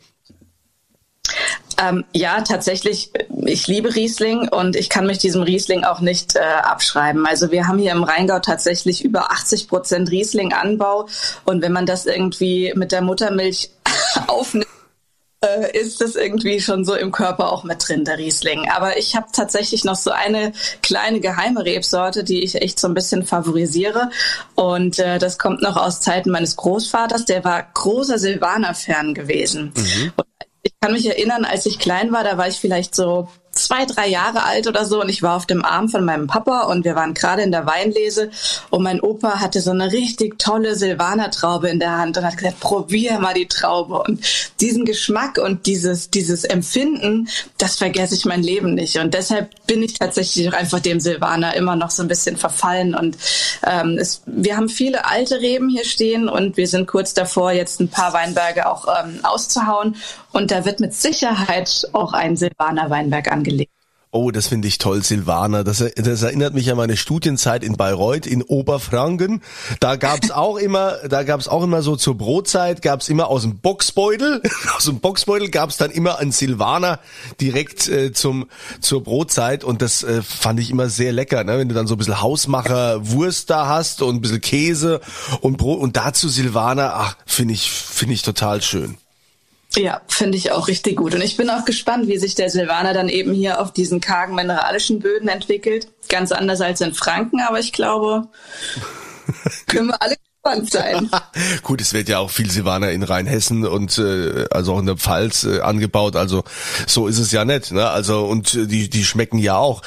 Ähm, 1.79 2.05
ja, 2.13 2.41
tatsächlich, 2.43 3.11
ich 3.45 3.67
liebe 3.67 3.95
Riesling 3.95 4.49
und 4.49 4.77
ich 4.77 4.89
kann 4.89 5.07
mich 5.07 5.19
diesem 5.19 5.43
Riesling 5.43 5.85
auch 5.85 6.01
nicht 6.01 6.37
äh, 6.37 6.41
abschreiben. 6.41 7.27
Also 7.27 7.51
wir 7.51 7.69
haben 7.69 7.79
hier 7.79 7.93
im 7.93 8.03
Rheingau 8.03 8.39
tatsächlich 8.41 9.05
über 9.05 9.31
80 9.31 9.69
Prozent 9.69 10.11
Riesling-Anbau 10.11 11.09
und 11.45 11.63
wenn 11.63 11.73
man 11.73 11.87
das 11.87 12.07
irgendwie 12.07 12.73
mit 12.77 12.93
der 12.93 13.03
Muttermilch 13.03 13.71
aufnimmt, 14.27 14.67
äh, 15.43 15.79
ist 15.79 16.01
das 16.01 16.17
irgendwie 16.17 16.61
schon 16.61 16.85
so 16.85 16.95
im 16.95 17.13
Körper 17.13 17.51
auch 17.51 17.65
mit 17.65 17.89
drin, 17.89 18.05
der 18.05 18.19
Riesling. 18.19 18.69
Aber 18.69 18.99
ich 18.99 19.17
habe 19.17 19.29
tatsächlich 19.33 19.85
noch 19.85 19.97
so 19.97 20.11
eine 20.11 20.53
kleine 20.83 21.21
geheime 21.21 21.65
Rebsorte, 21.65 22.25
die 22.25 22.43
ich 22.43 22.57
echt 22.57 22.79
so 22.79 22.89
ein 22.89 22.95
bisschen 22.95 23.25
favorisiere. 23.25 24.11
Und 24.55 24.99
äh, 24.99 25.19
das 25.19 25.39
kommt 25.39 25.63
noch 25.63 25.77
aus 25.77 26.01
Zeiten 26.01 26.31
meines 26.31 26.57
Großvaters. 26.57 27.25
Der 27.25 27.43
war 27.45 27.63
großer 27.73 28.19
Silvaner-Fan 28.19 29.15
gewesen. 29.15 29.73
Mhm. 29.75 30.13
Und 30.17 30.27
kann 30.83 30.93
mich 30.93 31.07
erinnern, 31.07 31.45
als 31.45 31.67
ich 31.67 31.79
klein 31.79 32.11
war, 32.11 32.25
da 32.25 32.39
war 32.39 32.49
ich 32.49 32.57
vielleicht 32.57 32.95
so 32.95 33.29
zwei, 33.53 33.85
drei 33.85 34.09
Jahre 34.09 34.45
alt 34.45 34.67
oder 34.67 34.87
so 34.87 35.01
und 35.03 35.09
ich 35.09 35.23
war 35.23 35.37
auf 35.37 35.45
dem 35.45 35.65
Arm 35.65 35.89
von 35.89 36.05
meinem 36.05 36.27
Papa 36.27 36.63
und 36.63 36.85
wir 36.85 36.95
waren 36.95 37.13
gerade 37.15 37.43
in 37.43 37.51
der 37.51 37.67
Weinlese 37.67 38.31
und 38.71 38.83
mein 38.83 39.01
Opa 39.01 39.41
hatte 39.41 39.61
so 39.61 39.73
eine 39.73 39.93
richtig 39.93 40.39
tolle 40.39 40.77
Silvaner-Traube 40.77 41.69
in 41.69 41.81
der 41.81 41.99
Hand 41.99 42.17
und 42.17 42.25
hat 42.25 42.37
gesagt, 42.37 42.61
probier 42.61 43.19
mal 43.19 43.35
die 43.35 43.49
Traube. 43.49 44.03
Und 44.03 44.21
diesen 44.61 44.85
Geschmack 44.85 45.39
und 45.39 45.67
dieses, 45.67 46.11
dieses 46.11 46.45
Empfinden, 46.45 47.29
das 47.59 47.77
vergesse 47.77 48.15
ich 48.15 48.25
mein 48.25 48.43
Leben 48.43 48.75
nicht. 48.75 48.99
Und 48.99 49.15
deshalb 49.15 49.51
bin 49.67 49.83
ich 49.83 49.99
tatsächlich 49.99 50.49
auch 50.49 50.55
einfach 50.55 50.81
dem 50.81 51.01
Silvaner 51.01 51.57
immer 51.57 51.77
noch 51.77 51.91
so 51.91 52.03
ein 52.03 52.09
bisschen 52.09 52.37
verfallen 52.37 52.95
und 52.95 53.19
ähm, 53.67 53.99
es, 53.99 54.23
wir 54.27 54.57
haben 54.57 54.69
viele 54.69 55.05
alte 55.07 55.41
Reben 55.41 55.69
hier 55.69 55.85
stehen 55.85 56.29
und 56.29 56.57
wir 56.57 56.69
sind 56.69 56.87
kurz 56.87 57.15
davor, 57.15 57.53
jetzt 57.53 57.81
ein 57.81 57.89
paar 57.89 58.13
Weinberge 58.13 58.71
auch 58.71 58.87
ähm, 59.03 59.21
auszuhauen 59.25 59.97
und 60.33 60.51
da 60.51 60.65
wird 60.65 60.81
mit 60.81 60.95
Sicherheit 60.95 61.89
auch 61.93 62.13
ein 62.13 62.37
Silvaner 62.37 62.91
Weinberg 62.91 63.31
angelegt. 63.31 63.73
Oh, 64.13 64.33
das 64.33 64.49
finde 64.49 64.67
ich 64.67 64.79
toll, 64.79 65.05
Silvana. 65.05 65.63
Das, 65.63 65.85
das, 65.95 66.23
erinnert 66.23 66.53
mich 66.53 66.69
an 66.69 66.77
meine 66.77 66.97
Studienzeit 66.97 67.63
in 67.63 67.77
Bayreuth 67.77 68.27
in 68.27 68.43
Oberfranken. 68.43 69.41
Da 69.79 69.95
gab's 69.95 70.31
auch 70.33 70.57
immer, 70.57 70.97
da 71.09 71.23
gab's 71.23 71.47
auch 71.47 71.63
immer 71.63 71.83
so 71.83 71.95
zur 71.95 72.19
Brotzeit, 72.19 72.83
gab's 72.83 73.09
immer 73.09 73.29
aus 73.29 73.43
dem 73.43 73.59
Boxbeutel, 73.59 74.43
aus 74.77 74.87
dem 74.87 74.99
Boxbeutel 74.99 75.49
gab's 75.49 75.77
dann 75.77 75.93
immer 75.93 76.19
ein 76.19 76.33
Silvaner 76.33 76.99
direkt 77.41 77.89
äh, 77.89 78.13
zum 78.13 78.49
zur 78.81 79.05
Brotzeit 79.05 79.63
und 79.63 79.81
das 79.81 80.03
äh, 80.03 80.23
fand 80.23 80.59
ich 80.59 80.73
immer 80.73 80.89
sehr 80.89 81.13
lecker, 81.13 81.45
ne? 81.45 81.59
wenn 81.59 81.69
du 81.69 81.75
dann 81.77 81.87
so 81.87 81.95
ein 81.95 81.99
bisschen 81.99 82.21
Hausmacher 82.21 83.09
Wurst 83.13 83.49
da 83.49 83.69
hast 83.69 84.03
und 84.03 84.17
ein 84.17 84.21
bisschen 84.21 84.41
Käse 84.41 85.01
und 85.41 85.57
Brot 85.57 85.79
und 85.79 85.97
dazu 85.97 86.29
Silvaner, 86.29 86.95
ach, 86.97 87.17
finde 87.27 87.55
ich 87.55 87.71
finde 87.71 88.15
ich 88.15 88.23
total 88.23 88.61
schön. 88.61 88.97
Ja, 89.77 90.01
finde 90.09 90.37
ich 90.37 90.51
auch 90.51 90.67
richtig 90.69 90.97
gut. 90.97 91.15
Und 91.15 91.23
ich 91.23 91.37
bin 91.37 91.49
auch 91.49 91.65
gespannt, 91.65 92.09
wie 92.09 92.19
sich 92.19 92.35
der 92.35 92.51
Silvaner 92.51 92.93
dann 92.93 93.09
eben 93.09 93.33
hier 93.33 93.61
auf 93.61 93.73
diesen 93.73 94.01
kargen 94.01 94.35
mineralischen 94.35 94.99
Böden 94.99 95.29
entwickelt. 95.29 95.89
Ganz 96.09 96.33
anders 96.33 96.61
als 96.61 96.81
in 96.81 96.93
Franken, 96.93 97.41
aber 97.41 97.61
ich 97.61 97.73
glaube, 97.73 98.29
können 99.67 99.89
wir 99.89 100.03
alle 100.03 100.17
gespannt 100.43 100.71
sein. 100.71 101.11
Gut, 101.63 101.81
es 101.81 101.93
wird 101.93 102.09
ja 102.09 102.19
auch 102.19 102.31
viel 102.31 102.51
Silvaner 102.51 102.91
in 102.91 103.03
Rheinhessen 103.03 103.67
und 103.67 103.99
äh, 103.99 104.47
also 104.51 104.75
auch 104.75 104.79
in 104.79 104.87
der 104.87 104.97
Pfalz 104.97 105.45
äh, 105.45 105.61
angebaut. 105.61 106.17
Also 106.17 106.45
so 106.87 107.07
ist 107.07 107.19
es 107.19 107.33
ja 107.33 107.45
nicht. 107.45 107.73
Ne? 107.73 107.89
Also 107.89 108.25
und 108.25 108.55
äh, 108.55 108.67
die 108.67 108.89
die 108.89 109.05
schmecken 109.05 109.39
ja 109.39 109.57
auch. 109.57 109.83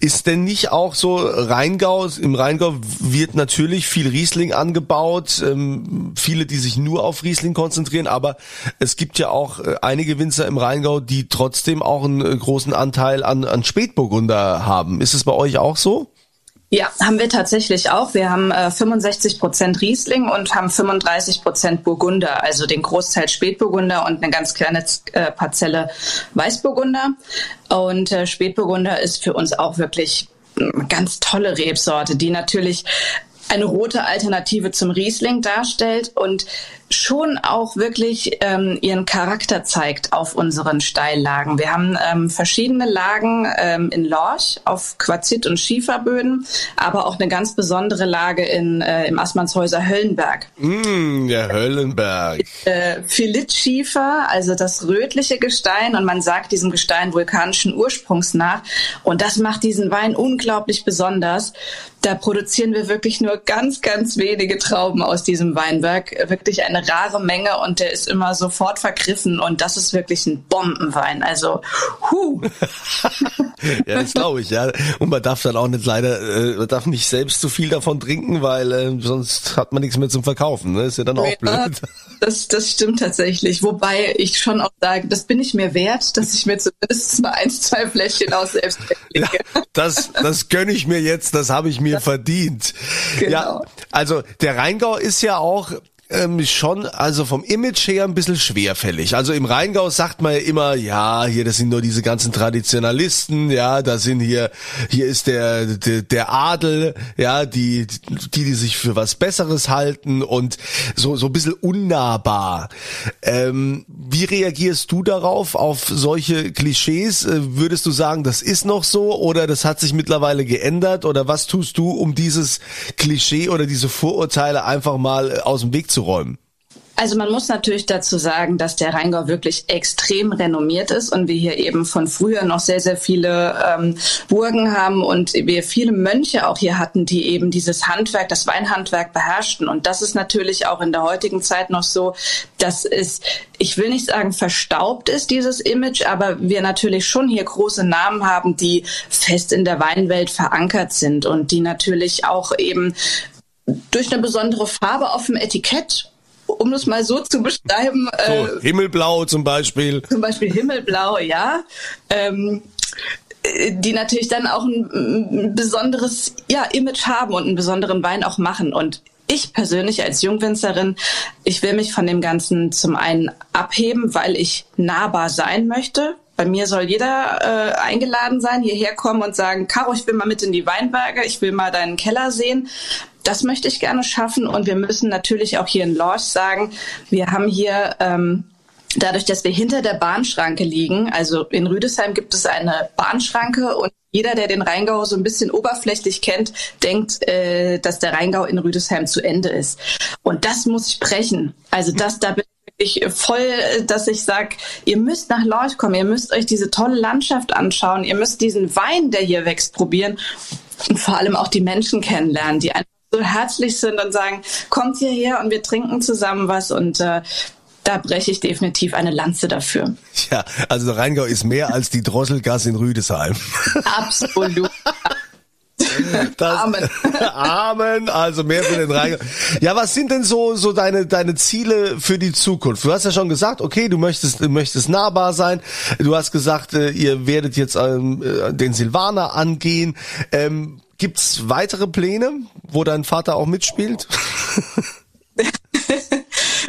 Ist 0.00 0.26
denn 0.26 0.44
nicht 0.44 0.72
auch 0.72 0.94
so 0.94 1.16
Rheingau? 1.16 2.06
Im 2.06 2.34
Rheingau 2.34 2.76
wird 3.00 3.34
natürlich 3.34 3.86
viel 3.86 4.08
Riesling 4.08 4.52
angebaut. 4.52 5.42
Ähm, 5.44 6.12
viele, 6.16 6.46
die 6.46 6.58
sich 6.58 6.76
nur 6.76 7.04
auf 7.04 7.22
Riesling 7.22 7.54
konzentrieren, 7.54 8.06
aber 8.06 8.36
es 8.78 8.96
gibt 8.96 9.18
ja 9.18 9.30
auch 9.30 9.60
äh, 9.60 9.76
einige 9.82 10.18
Winzer 10.18 10.46
im 10.46 10.58
Rheingau, 10.58 11.00
die 11.00 11.28
trotzdem 11.28 11.82
auch 11.82 12.04
einen 12.04 12.24
äh, 12.24 12.36
großen 12.36 12.74
Anteil 12.74 13.22
an 13.22 13.44
an 13.44 13.64
Spätburgunder 13.64 14.66
haben. 14.66 15.00
Ist 15.00 15.14
es 15.14 15.24
bei 15.24 15.32
euch 15.32 15.58
auch 15.58 15.76
so? 15.76 16.13
Ja, 16.74 16.90
haben 17.00 17.20
wir 17.20 17.28
tatsächlich 17.28 17.90
auch. 17.90 18.14
Wir 18.14 18.30
haben 18.30 18.50
äh, 18.50 18.68
65 18.68 19.38
Prozent 19.38 19.80
Riesling 19.80 20.28
und 20.28 20.56
haben 20.56 20.68
35 20.68 21.40
Prozent 21.40 21.84
Burgunder, 21.84 22.42
also 22.42 22.66
den 22.66 22.82
Großteil 22.82 23.28
Spätburgunder 23.28 24.04
und 24.04 24.20
eine 24.20 24.32
ganz 24.32 24.54
kleine 24.54 24.84
äh, 25.12 25.30
Parzelle 25.30 25.90
Weißburgunder. 26.34 27.10
Und 27.68 28.10
äh, 28.10 28.26
Spätburgunder 28.26 29.00
ist 29.00 29.22
für 29.22 29.34
uns 29.34 29.52
auch 29.52 29.78
wirklich 29.78 30.26
eine 30.58 30.86
ganz 30.88 31.20
tolle 31.20 31.56
Rebsorte, 31.56 32.16
die 32.16 32.30
natürlich 32.30 32.84
eine 33.48 33.66
rote 33.66 34.04
Alternative 34.04 34.72
zum 34.72 34.90
Riesling 34.90 35.42
darstellt 35.42 36.10
und 36.16 36.44
schon 36.94 37.38
auch 37.38 37.76
wirklich 37.76 38.38
ähm, 38.40 38.78
ihren 38.80 39.04
Charakter 39.04 39.64
zeigt 39.64 40.12
auf 40.12 40.34
unseren 40.34 40.80
Steillagen. 40.80 41.58
Wir 41.58 41.72
haben 41.72 41.98
ähm, 42.10 42.30
verschiedene 42.30 42.90
Lagen 42.90 43.46
ähm, 43.58 43.90
in 43.90 44.04
Lorch 44.04 44.60
auf 44.64 44.96
Quarzit- 44.98 45.46
und 45.46 45.58
Schieferböden, 45.58 46.46
aber 46.76 47.06
auch 47.06 47.18
eine 47.18 47.28
ganz 47.28 47.54
besondere 47.54 48.04
Lage 48.04 48.44
in, 48.44 48.80
äh, 48.80 49.06
im 49.06 49.18
Assmannshäuser 49.18 49.86
Höllenberg. 49.86 50.46
Mm, 50.56 51.28
der 51.28 51.52
Höllenberg. 51.52 52.42
Äh, 52.64 53.02
Philitschiefer, 53.06 54.26
also 54.28 54.54
das 54.54 54.86
rötliche 54.86 55.38
Gestein 55.38 55.96
und 55.96 56.04
man 56.04 56.22
sagt 56.22 56.52
diesem 56.52 56.70
Gestein 56.70 57.12
vulkanischen 57.12 57.74
Ursprungs 57.74 58.34
nach 58.34 58.62
und 59.02 59.20
das 59.20 59.36
macht 59.36 59.62
diesen 59.62 59.90
Wein 59.90 60.16
unglaublich 60.16 60.84
besonders. 60.84 61.52
Da 62.04 62.14
produzieren 62.14 62.74
wir 62.74 62.88
wirklich 62.88 63.22
nur 63.22 63.38
ganz, 63.38 63.80
ganz 63.80 64.18
wenige 64.18 64.58
Trauben 64.58 65.02
aus 65.02 65.24
diesem 65.24 65.54
Weinberg. 65.54 66.28
Wirklich 66.28 66.62
eine 66.64 66.83
rare 66.88 67.20
Menge 67.20 67.58
und 67.58 67.80
der 67.80 67.92
ist 67.92 68.08
immer 68.08 68.34
sofort 68.34 68.78
vergriffen 68.78 69.40
und 69.40 69.60
das 69.60 69.76
ist 69.76 69.92
wirklich 69.92 70.26
ein 70.26 70.44
Bombenwein. 70.44 71.22
Also, 71.22 71.60
hu. 72.10 72.40
ja, 73.86 74.02
das 74.02 74.12
glaube 74.12 74.40
ich, 74.40 74.50
ja. 74.50 74.70
Und 74.98 75.10
man 75.10 75.22
darf 75.22 75.42
dann 75.42 75.56
auch 75.56 75.68
nicht 75.68 75.84
leider, 75.84 76.20
äh, 76.20 76.56
man 76.56 76.68
darf 76.68 76.86
nicht 76.86 77.06
selbst 77.06 77.40
zu 77.40 77.48
viel 77.48 77.68
davon 77.68 78.00
trinken, 78.00 78.42
weil 78.42 78.72
äh, 78.72 79.00
sonst 79.00 79.56
hat 79.56 79.72
man 79.72 79.82
nichts 79.82 79.96
mehr 79.96 80.08
zum 80.08 80.24
Verkaufen. 80.24 80.72
Ne? 80.72 80.84
Ist 80.84 80.98
ja 80.98 81.04
dann 81.04 81.18
auch 81.18 81.26
ja, 81.26 81.36
blöd. 81.38 81.80
Das, 82.20 82.48
das 82.48 82.70
stimmt 82.70 83.00
tatsächlich. 83.00 83.62
Wobei 83.62 84.14
ich 84.16 84.38
schon 84.38 84.60
auch 84.60 84.70
sage, 84.80 85.08
das 85.08 85.24
bin 85.24 85.40
ich 85.40 85.54
mir 85.54 85.74
wert, 85.74 86.16
dass 86.16 86.34
ich 86.34 86.46
mir 86.46 86.58
zumindest 86.58 87.22
mal 87.22 87.30
eins, 87.30 87.60
zwei 87.62 87.86
Fläschchen 87.88 88.32
aus 88.32 88.52
selbst 88.52 88.78
ja, 89.14 89.28
Das, 89.72 90.10
das 90.12 90.48
gönne 90.48 90.72
ich 90.72 90.86
mir 90.86 91.00
jetzt, 91.00 91.34
das 91.34 91.50
habe 91.50 91.68
ich 91.68 91.80
mir 91.80 92.00
verdient. 92.00 92.74
Genau. 93.18 93.30
Ja, 93.30 93.60
also 93.90 94.22
der 94.40 94.56
Rheingau 94.56 94.96
ist 94.96 95.22
ja 95.22 95.38
auch 95.38 95.72
ähm, 96.14 96.44
schon, 96.46 96.86
also 96.86 97.24
vom 97.24 97.44
Image 97.44 97.88
her 97.88 98.04
ein 98.04 98.14
bisschen 98.14 98.36
schwerfällig. 98.36 99.16
Also 99.16 99.32
im 99.32 99.44
Rheingau 99.44 99.90
sagt 99.90 100.22
man 100.22 100.32
ja 100.34 100.38
immer, 100.38 100.74
ja, 100.74 101.24
hier, 101.26 101.44
das 101.44 101.56
sind 101.56 101.68
nur 101.68 101.80
diese 101.80 102.02
ganzen 102.02 102.32
Traditionalisten, 102.32 103.50
ja, 103.50 103.82
da 103.82 103.98
sind 103.98 104.20
hier, 104.20 104.50
hier 104.88 105.06
ist 105.06 105.26
der, 105.26 105.66
der, 105.66 106.02
der 106.02 106.32
Adel, 106.32 106.94
ja, 107.16 107.44
die, 107.46 107.86
die, 108.32 108.44
die 108.44 108.54
sich 108.54 108.76
für 108.76 108.96
was 108.96 109.14
Besseres 109.16 109.68
halten 109.68 110.22
und 110.22 110.56
so, 110.94 111.16
so 111.16 111.26
ein 111.26 111.32
bisschen 111.32 111.54
unnahbar. 111.54 112.68
Ähm, 113.22 113.84
wie 113.88 114.24
reagierst 114.24 114.92
du 114.92 115.02
darauf, 115.02 115.54
auf 115.54 115.86
solche 115.88 116.52
Klischees? 116.52 117.24
Äh, 117.24 117.56
würdest 117.56 117.86
du 117.86 117.90
sagen, 117.90 118.24
das 118.24 118.42
ist 118.42 118.64
noch 118.64 118.84
so 118.84 119.18
oder 119.18 119.46
das 119.46 119.64
hat 119.64 119.80
sich 119.80 119.92
mittlerweile 119.92 120.44
geändert 120.44 121.04
oder 121.04 121.26
was 121.26 121.46
tust 121.46 121.76
du, 121.78 121.90
um 121.90 122.14
dieses 122.14 122.60
Klischee 122.96 123.48
oder 123.48 123.66
diese 123.66 123.88
Vorurteile 123.88 124.64
einfach 124.64 124.96
mal 124.96 125.40
aus 125.40 125.62
dem 125.62 125.72
Weg 125.72 125.90
zu 125.90 126.03
räumen? 126.04 126.38
Also 126.96 127.16
man 127.16 127.32
muss 127.32 127.48
natürlich 127.48 127.86
dazu 127.86 128.18
sagen, 128.18 128.56
dass 128.56 128.76
der 128.76 128.94
Rheingau 128.94 129.26
wirklich 129.26 129.64
extrem 129.66 130.32
renommiert 130.32 130.92
ist 130.92 131.10
und 131.10 131.26
wir 131.26 131.34
hier 131.34 131.58
eben 131.58 131.84
von 131.84 132.06
früher 132.06 132.44
noch 132.44 132.60
sehr, 132.60 132.78
sehr 132.78 132.96
viele 132.96 133.58
ähm, 133.66 133.98
Burgen 134.28 134.76
haben 134.76 135.02
und 135.02 135.32
wir 135.34 135.64
viele 135.64 135.90
Mönche 135.90 136.46
auch 136.46 136.56
hier 136.56 136.78
hatten, 136.78 137.04
die 137.04 137.26
eben 137.30 137.50
dieses 137.50 137.88
Handwerk, 137.88 138.28
das 138.28 138.46
Weinhandwerk 138.46 139.12
beherrschten. 139.12 139.66
Und 139.66 139.86
das 139.86 140.02
ist 140.02 140.14
natürlich 140.14 140.66
auch 140.66 140.80
in 140.80 140.92
der 140.92 141.02
heutigen 141.02 141.42
Zeit 141.42 141.68
noch 141.68 141.82
so, 141.82 142.14
dass 142.58 142.84
es, 142.84 143.20
ich 143.58 143.76
will 143.76 143.88
nicht 143.88 144.06
sagen 144.06 144.32
verstaubt 144.32 145.08
ist, 145.08 145.30
dieses 145.30 145.58
Image, 145.58 146.06
aber 146.06 146.40
wir 146.40 146.62
natürlich 146.62 147.06
schon 147.08 147.28
hier 147.28 147.44
große 147.44 147.82
Namen 147.82 148.24
haben, 148.24 148.56
die 148.56 148.84
fest 149.08 149.52
in 149.52 149.64
der 149.64 149.80
Weinwelt 149.80 150.30
verankert 150.30 150.92
sind 150.92 151.26
und 151.26 151.50
die 151.50 151.60
natürlich 151.60 152.24
auch 152.24 152.52
eben 152.56 152.94
durch 153.90 154.12
eine 154.12 154.22
besondere 154.22 154.66
Farbe 154.66 155.10
auf 155.10 155.26
dem 155.26 155.36
Etikett 155.36 156.10
um 156.46 156.72
es 156.72 156.86
mal 156.86 157.04
so 157.04 157.20
zu 157.20 157.42
beschreiben. 157.42 158.08
So, 158.26 158.32
äh, 158.32 158.60
Himmelblau 158.60 159.24
zum 159.24 159.44
Beispiel. 159.44 160.02
Zum 160.02 160.20
Beispiel 160.20 160.52
Himmelblau, 160.52 161.18
ja. 161.18 161.64
Ähm, 162.10 162.62
die 163.70 163.92
natürlich 163.92 164.28
dann 164.28 164.46
auch 164.46 164.64
ein, 164.64 164.90
ein 164.92 165.54
besonderes 165.54 166.34
ja, 166.48 166.64
Image 166.64 167.06
haben 167.06 167.34
und 167.34 167.44
einen 167.44 167.56
besonderen 167.56 168.02
Wein 168.02 168.24
auch 168.24 168.38
machen. 168.38 168.72
Und 168.72 169.02
ich 169.26 169.52
persönlich 169.52 170.02
als 170.02 170.22
Jungwinzerin, 170.22 170.96
ich 171.44 171.62
will 171.62 171.74
mich 171.74 171.92
von 171.92 172.06
dem 172.06 172.20
Ganzen 172.20 172.72
zum 172.72 172.96
einen 172.96 173.30
abheben, 173.52 174.14
weil 174.14 174.36
ich 174.36 174.64
nahbar 174.76 175.28
sein 175.28 175.66
möchte. 175.66 176.16
Bei 176.36 176.46
mir 176.46 176.66
soll 176.66 176.82
jeder 176.82 177.38
äh, 177.42 177.80
eingeladen 177.80 178.40
sein, 178.40 178.62
hierher 178.62 178.94
kommen 178.94 179.22
und 179.22 179.36
sagen, 179.36 179.68
Caro, 179.68 179.92
ich 179.92 180.06
will 180.06 180.14
mal 180.14 180.26
mit 180.26 180.42
in 180.42 180.50
die 180.50 180.66
Weinberge, 180.66 181.24
ich 181.24 181.40
will 181.40 181.52
mal 181.52 181.70
deinen 181.70 181.96
Keller 181.96 182.32
sehen. 182.32 182.68
Das 183.24 183.42
möchte 183.42 183.68
ich 183.68 183.80
gerne 183.80 184.04
schaffen 184.04 184.46
und 184.46 184.66
wir 184.66 184.76
müssen 184.76 185.08
natürlich 185.08 185.58
auch 185.58 185.66
hier 185.66 185.84
in 185.84 185.96
Lorch 185.96 186.22
sagen, 186.22 186.72
wir 187.10 187.28
haben 187.28 187.48
hier 187.48 187.96
ähm, 187.98 188.44
dadurch, 188.96 189.24
dass 189.24 189.44
wir 189.44 189.50
hinter 189.50 189.82
der 189.82 189.94
Bahnschranke 189.94 190.62
liegen, 190.62 191.10
also 191.12 191.44
in 191.44 191.66
Rüdesheim 191.66 192.14
gibt 192.14 192.34
es 192.34 192.46
eine 192.46 192.90
Bahnschranke 192.96 193.76
und 193.76 193.92
jeder, 194.12 194.36
der 194.36 194.46
den 194.46 194.62
Rheingau 194.62 195.04
so 195.04 195.16
ein 195.16 195.24
bisschen 195.24 195.50
oberflächlich 195.50 196.22
kennt, 196.22 196.52
denkt, 196.84 197.26
äh, 197.26 197.80
dass 197.80 197.98
der 197.98 198.12
Rheingau 198.12 198.44
in 198.44 198.58
Rüdesheim 198.58 199.08
zu 199.08 199.20
Ende 199.20 199.48
ist. 199.48 199.80
Und 200.22 200.44
das 200.44 200.66
muss 200.66 200.88
ich 200.88 201.00
brechen. 201.00 201.52
Also 201.72 201.90
das, 201.90 202.20
da 202.20 202.30
bin 202.30 202.44
ich 202.78 203.04
voll, 203.08 203.50
dass 203.86 204.06
ich 204.06 204.22
sage, 204.22 204.56
ihr 204.84 204.98
müsst 204.98 205.30
nach 205.30 205.44
Lorch 205.44 205.78
kommen, 205.78 205.96
ihr 205.96 206.04
müsst 206.04 206.32
euch 206.32 206.46
diese 206.46 206.70
tolle 206.70 206.94
Landschaft 206.94 207.54
anschauen, 207.54 208.04
ihr 208.04 208.14
müsst 208.14 208.40
diesen 208.40 208.74
Wein, 208.76 209.10
der 209.10 209.22
hier 209.22 209.44
wächst, 209.44 209.74
probieren 209.74 210.18
und 210.88 210.98
vor 210.98 211.18
allem 211.18 211.34
auch 211.34 211.48
die 211.48 211.60
Menschen 211.60 212.00
kennenlernen, 212.00 212.60
die 212.60 212.72
einfach 212.72 212.93
so 213.14 213.20
herzlich 213.20 213.78
sind 213.78 214.02
und 214.02 214.12
sagen, 214.12 214.42
kommt 214.70 214.98
hierher 214.98 215.40
und 215.40 215.50
wir 215.50 215.62
trinken 215.62 216.02
zusammen 216.02 216.48
was 216.48 216.70
und 216.70 217.00
äh, 217.00 217.22
da 217.84 217.98
breche 217.98 218.30
ich 218.30 218.40
definitiv 218.40 218.94
eine 218.94 219.10
Lanze 219.10 219.46
dafür. 219.46 219.94
Ja, 220.30 220.44
also 220.68 220.86
der 220.86 220.96
Rheingau 220.96 221.24
ist 221.24 221.44
mehr 221.44 221.72
als 221.72 221.90
die 221.90 222.02
Drosselgasse 222.02 222.70
in 222.70 222.76
Rüdesheim. 222.76 223.36
Absolut. 223.84 224.70
Das, 226.38 226.60
Amen. 226.60 226.88
Amen. 227.34 228.08
Also 228.08 228.42
mehr 228.42 228.62
für 228.62 228.78
den 228.78 228.90
Rheingau. 228.90 229.18
Ja, 229.60 229.76
was 229.76 229.94
sind 229.94 230.10
denn 230.10 230.22
so 230.24 230.54
so 230.56 230.72
deine 230.72 231.06
deine 231.06 231.34
Ziele 231.34 232.00
für 232.00 232.18
die 232.18 232.32
Zukunft? 232.32 232.84
Du 232.84 232.92
hast 232.92 233.04
ja 233.04 233.10
schon 233.12 233.28
gesagt, 233.28 233.60
okay, 233.60 233.88
du 233.88 233.98
möchtest 233.98 234.40
du 234.40 234.48
möchtest 234.48 234.88
nahbar 234.88 235.32
sein. 235.32 235.60
Du 235.98 236.16
hast 236.16 236.32
gesagt, 236.32 236.74
äh, 236.74 236.90
ihr 236.90 237.26
werdet 237.26 237.56
jetzt 237.56 237.76
ähm, 237.76 238.22
äh, 238.22 238.52
den 238.52 238.72
Silvaner 238.72 239.34
angehen. 239.34 239.96
Ähm, 240.32 240.80
Gibt's 240.98 241.48
weitere 241.48 241.86
Pläne, 241.86 242.40
wo 242.62 242.84
dein 242.84 243.04
Vater 243.04 243.36
auch 243.36 243.46
mitspielt? 243.46 244.06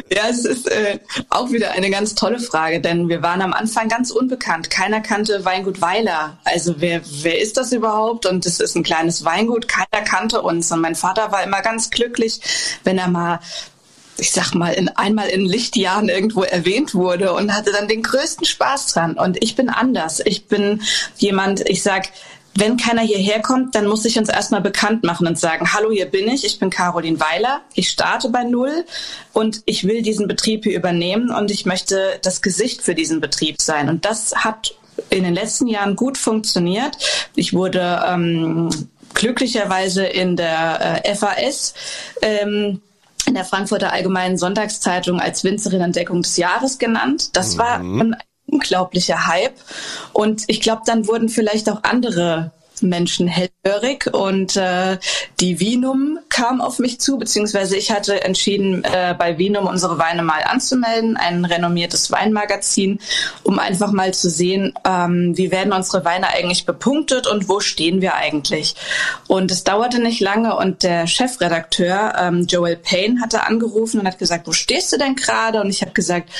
Ja, 0.08 0.28
es 0.30 0.44
ist 0.44 0.70
äh, 0.70 1.00
auch 1.30 1.50
wieder 1.50 1.72
eine 1.72 1.90
ganz 1.90 2.14
tolle 2.14 2.38
Frage, 2.38 2.80
denn 2.80 3.08
wir 3.08 3.22
waren 3.22 3.42
am 3.42 3.52
Anfang 3.52 3.88
ganz 3.88 4.10
unbekannt. 4.10 4.70
Keiner 4.70 5.00
kannte 5.00 5.44
Weingut 5.44 5.80
Weiler. 5.80 6.38
Also 6.44 6.76
wer, 6.78 7.02
wer 7.22 7.40
ist 7.40 7.56
das 7.56 7.72
überhaupt? 7.72 8.24
Und 8.24 8.46
es 8.46 8.60
ist 8.60 8.76
ein 8.76 8.84
kleines 8.84 9.24
Weingut, 9.24 9.66
keiner 9.68 10.04
kannte 10.04 10.42
uns. 10.42 10.70
Und 10.70 10.80
mein 10.80 10.94
Vater 10.94 11.32
war 11.32 11.42
immer 11.42 11.60
ganz 11.60 11.90
glücklich, 11.90 12.40
wenn 12.84 12.98
er 12.98 13.08
mal 13.08 13.40
ich 14.18 14.32
sag 14.32 14.54
mal, 14.54 14.72
in, 14.72 14.88
einmal 14.88 15.28
in 15.28 15.44
Lichtjahren 15.44 16.08
irgendwo 16.08 16.42
erwähnt 16.42 16.94
wurde 16.94 17.34
und 17.34 17.54
hatte 17.54 17.70
dann 17.70 17.86
den 17.86 18.02
größten 18.02 18.46
Spaß 18.46 18.86
dran. 18.94 19.18
Und 19.18 19.42
ich 19.42 19.56
bin 19.56 19.68
anders. 19.68 20.22
Ich 20.24 20.46
bin 20.46 20.80
jemand, 21.18 21.68
ich 21.68 21.82
sag, 21.82 22.08
wenn 22.58 22.76
keiner 22.76 23.02
hierher 23.02 23.40
kommt, 23.40 23.74
dann 23.74 23.86
muss 23.86 24.04
ich 24.04 24.18
uns 24.18 24.28
erstmal 24.28 24.60
bekannt 24.60 25.04
machen 25.04 25.26
und 25.26 25.38
sagen, 25.38 25.72
hallo, 25.72 25.90
hier 25.90 26.06
bin 26.06 26.28
ich, 26.28 26.44
ich 26.44 26.58
bin 26.58 26.70
Caroline 26.70 27.20
Weiler, 27.20 27.60
ich 27.74 27.88
starte 27.88 28.30
bei 28.30 28.44
Null 28.44 28.84
und 29.32 29.62
ich 29.66 29.84
will 29.84 30.02
diesen 30.02 30.26
Betrieb 30.26 30.64
hier 30.64 30.76
übernehmen 30.76 31.30
und 31.30 31.50
ich 31.50 31.66
möchte 31.66 32.18
das 32.22 32.42
Gesicht 32.42 32.82
für 32.82 32.94
diesen 32.94 33.20
Betrieb 33.20 33.60
sein. 33.60 33.88
Und 33.88 34.04
das 34.04 34.34
hat 34.36 34.74
in 35.10 35.24
den 35.24 35.34
letzten 35.34 35.66
Jahren 35.66 35.96
gut 35.96 36.16
funktioniert. 36.16 36.96
Ich 37.34 37.52
wurde 37.52 38.02
ähm, 38.06 38.70
glücklicherweise 39.14 40.06
in 40.06 40.36
der 40.36 41.02
äh, 41.04 41.14
FAS 41.14 41.74
ähm, 42.22 42.80
in 43.26 43.34
der 43.34 43.44
Frankfurter 43.44 43.92
Allgemeinen 43.92 44.38
Sonntagszeitung 44.38 45.20
als 45.20 45.42
Winzerin 45.42 45.80
Entdeckung 45.80 46.22
des 46.22 46.36
Jahres 46.36 46.78
genannt. 46.78 47.36
Das 47.36 47.58
war 47.58 47.80
mhm. 47.80 48.00
ein 48.00 48.16
unglaublicher 48.46 49.26
Hype. 49.26 49.56
Und 50.12 50.44
ich 50.46 50.60
glaube, 50.60 50.82
dann 50.86 51.06
wurden 51.06 51.28
vielleicht 51.28 51.68
auch 51.70 51.82
andere 51.82 52.52
Menschen 52.82 53.28
hellhörig 53.28 54.12
und 54.12 54.56
äh, 54.56 54.98
die 55.40 55.60
Vinum 55.60 56.18
kam 56.28 56.60
auf 56.60 56.78
mich 56.78 57.00
zu, 57.00 57.18
beziehungsweise 57.18 57.76
ich 57.76 57.90
hatte 57.90 58.22
entschieden, 58.24 58.84
äh, 58.84 59.14
bei 59.18 59.38
Vinum 59.38 59.66
unsere 59.66 59.98
Weine 59.98 60.22
mal 60.22 60.42
anzumelden, 60.44 61.16
ein 61.16 61.44
renommiertes 61.44 62.10
Weinmagazin, 62.10 63.00
um 63.42 63.58
einfach 63.58 63.92
mal 63.92 64.12
zu 64.12 64.28
sehen, 64.28 64.74
ähm, 64.84 65.36
wie 65.36 65.50
werden 65.50 65.72
unsere 65.72 66.04
Weine 66.04 66.28
eigentlich 66.28 66.66
bepunktet 66.66 67.26
und 67.26 67.48
wo 67.48 67.60
stehen 67.60 68.00
wir 68.00 68.14
eigentlich. 68.14 68.74
Und 69.26 69.50
es 69.50 69.64
dauerte 69.64 70.00
nicht 70.00 70.20
lange 70.20 70.56
und 70.56 70.82
der 70.82 71.06
Chefredakteur 71.06 72.14
ähm, 72.18 72.46
Joel 72.46 72.76
Payne 72.76 73.20
hatte 73.20 73.46
angerufen 73.46 74.00
und 74.00 74.06
hat 74.06 74.18
gesagt, 74.18 74.46
wo 74.46 74.52
stehst 74.52 74.92
du 74.92 74.98
denn 74.98 75.16
gerade? 75.16 75.60
Und 75.60 75.70
ich 75.70 75.82
habe 75.82 75.92
gesagt, 75.92 76.30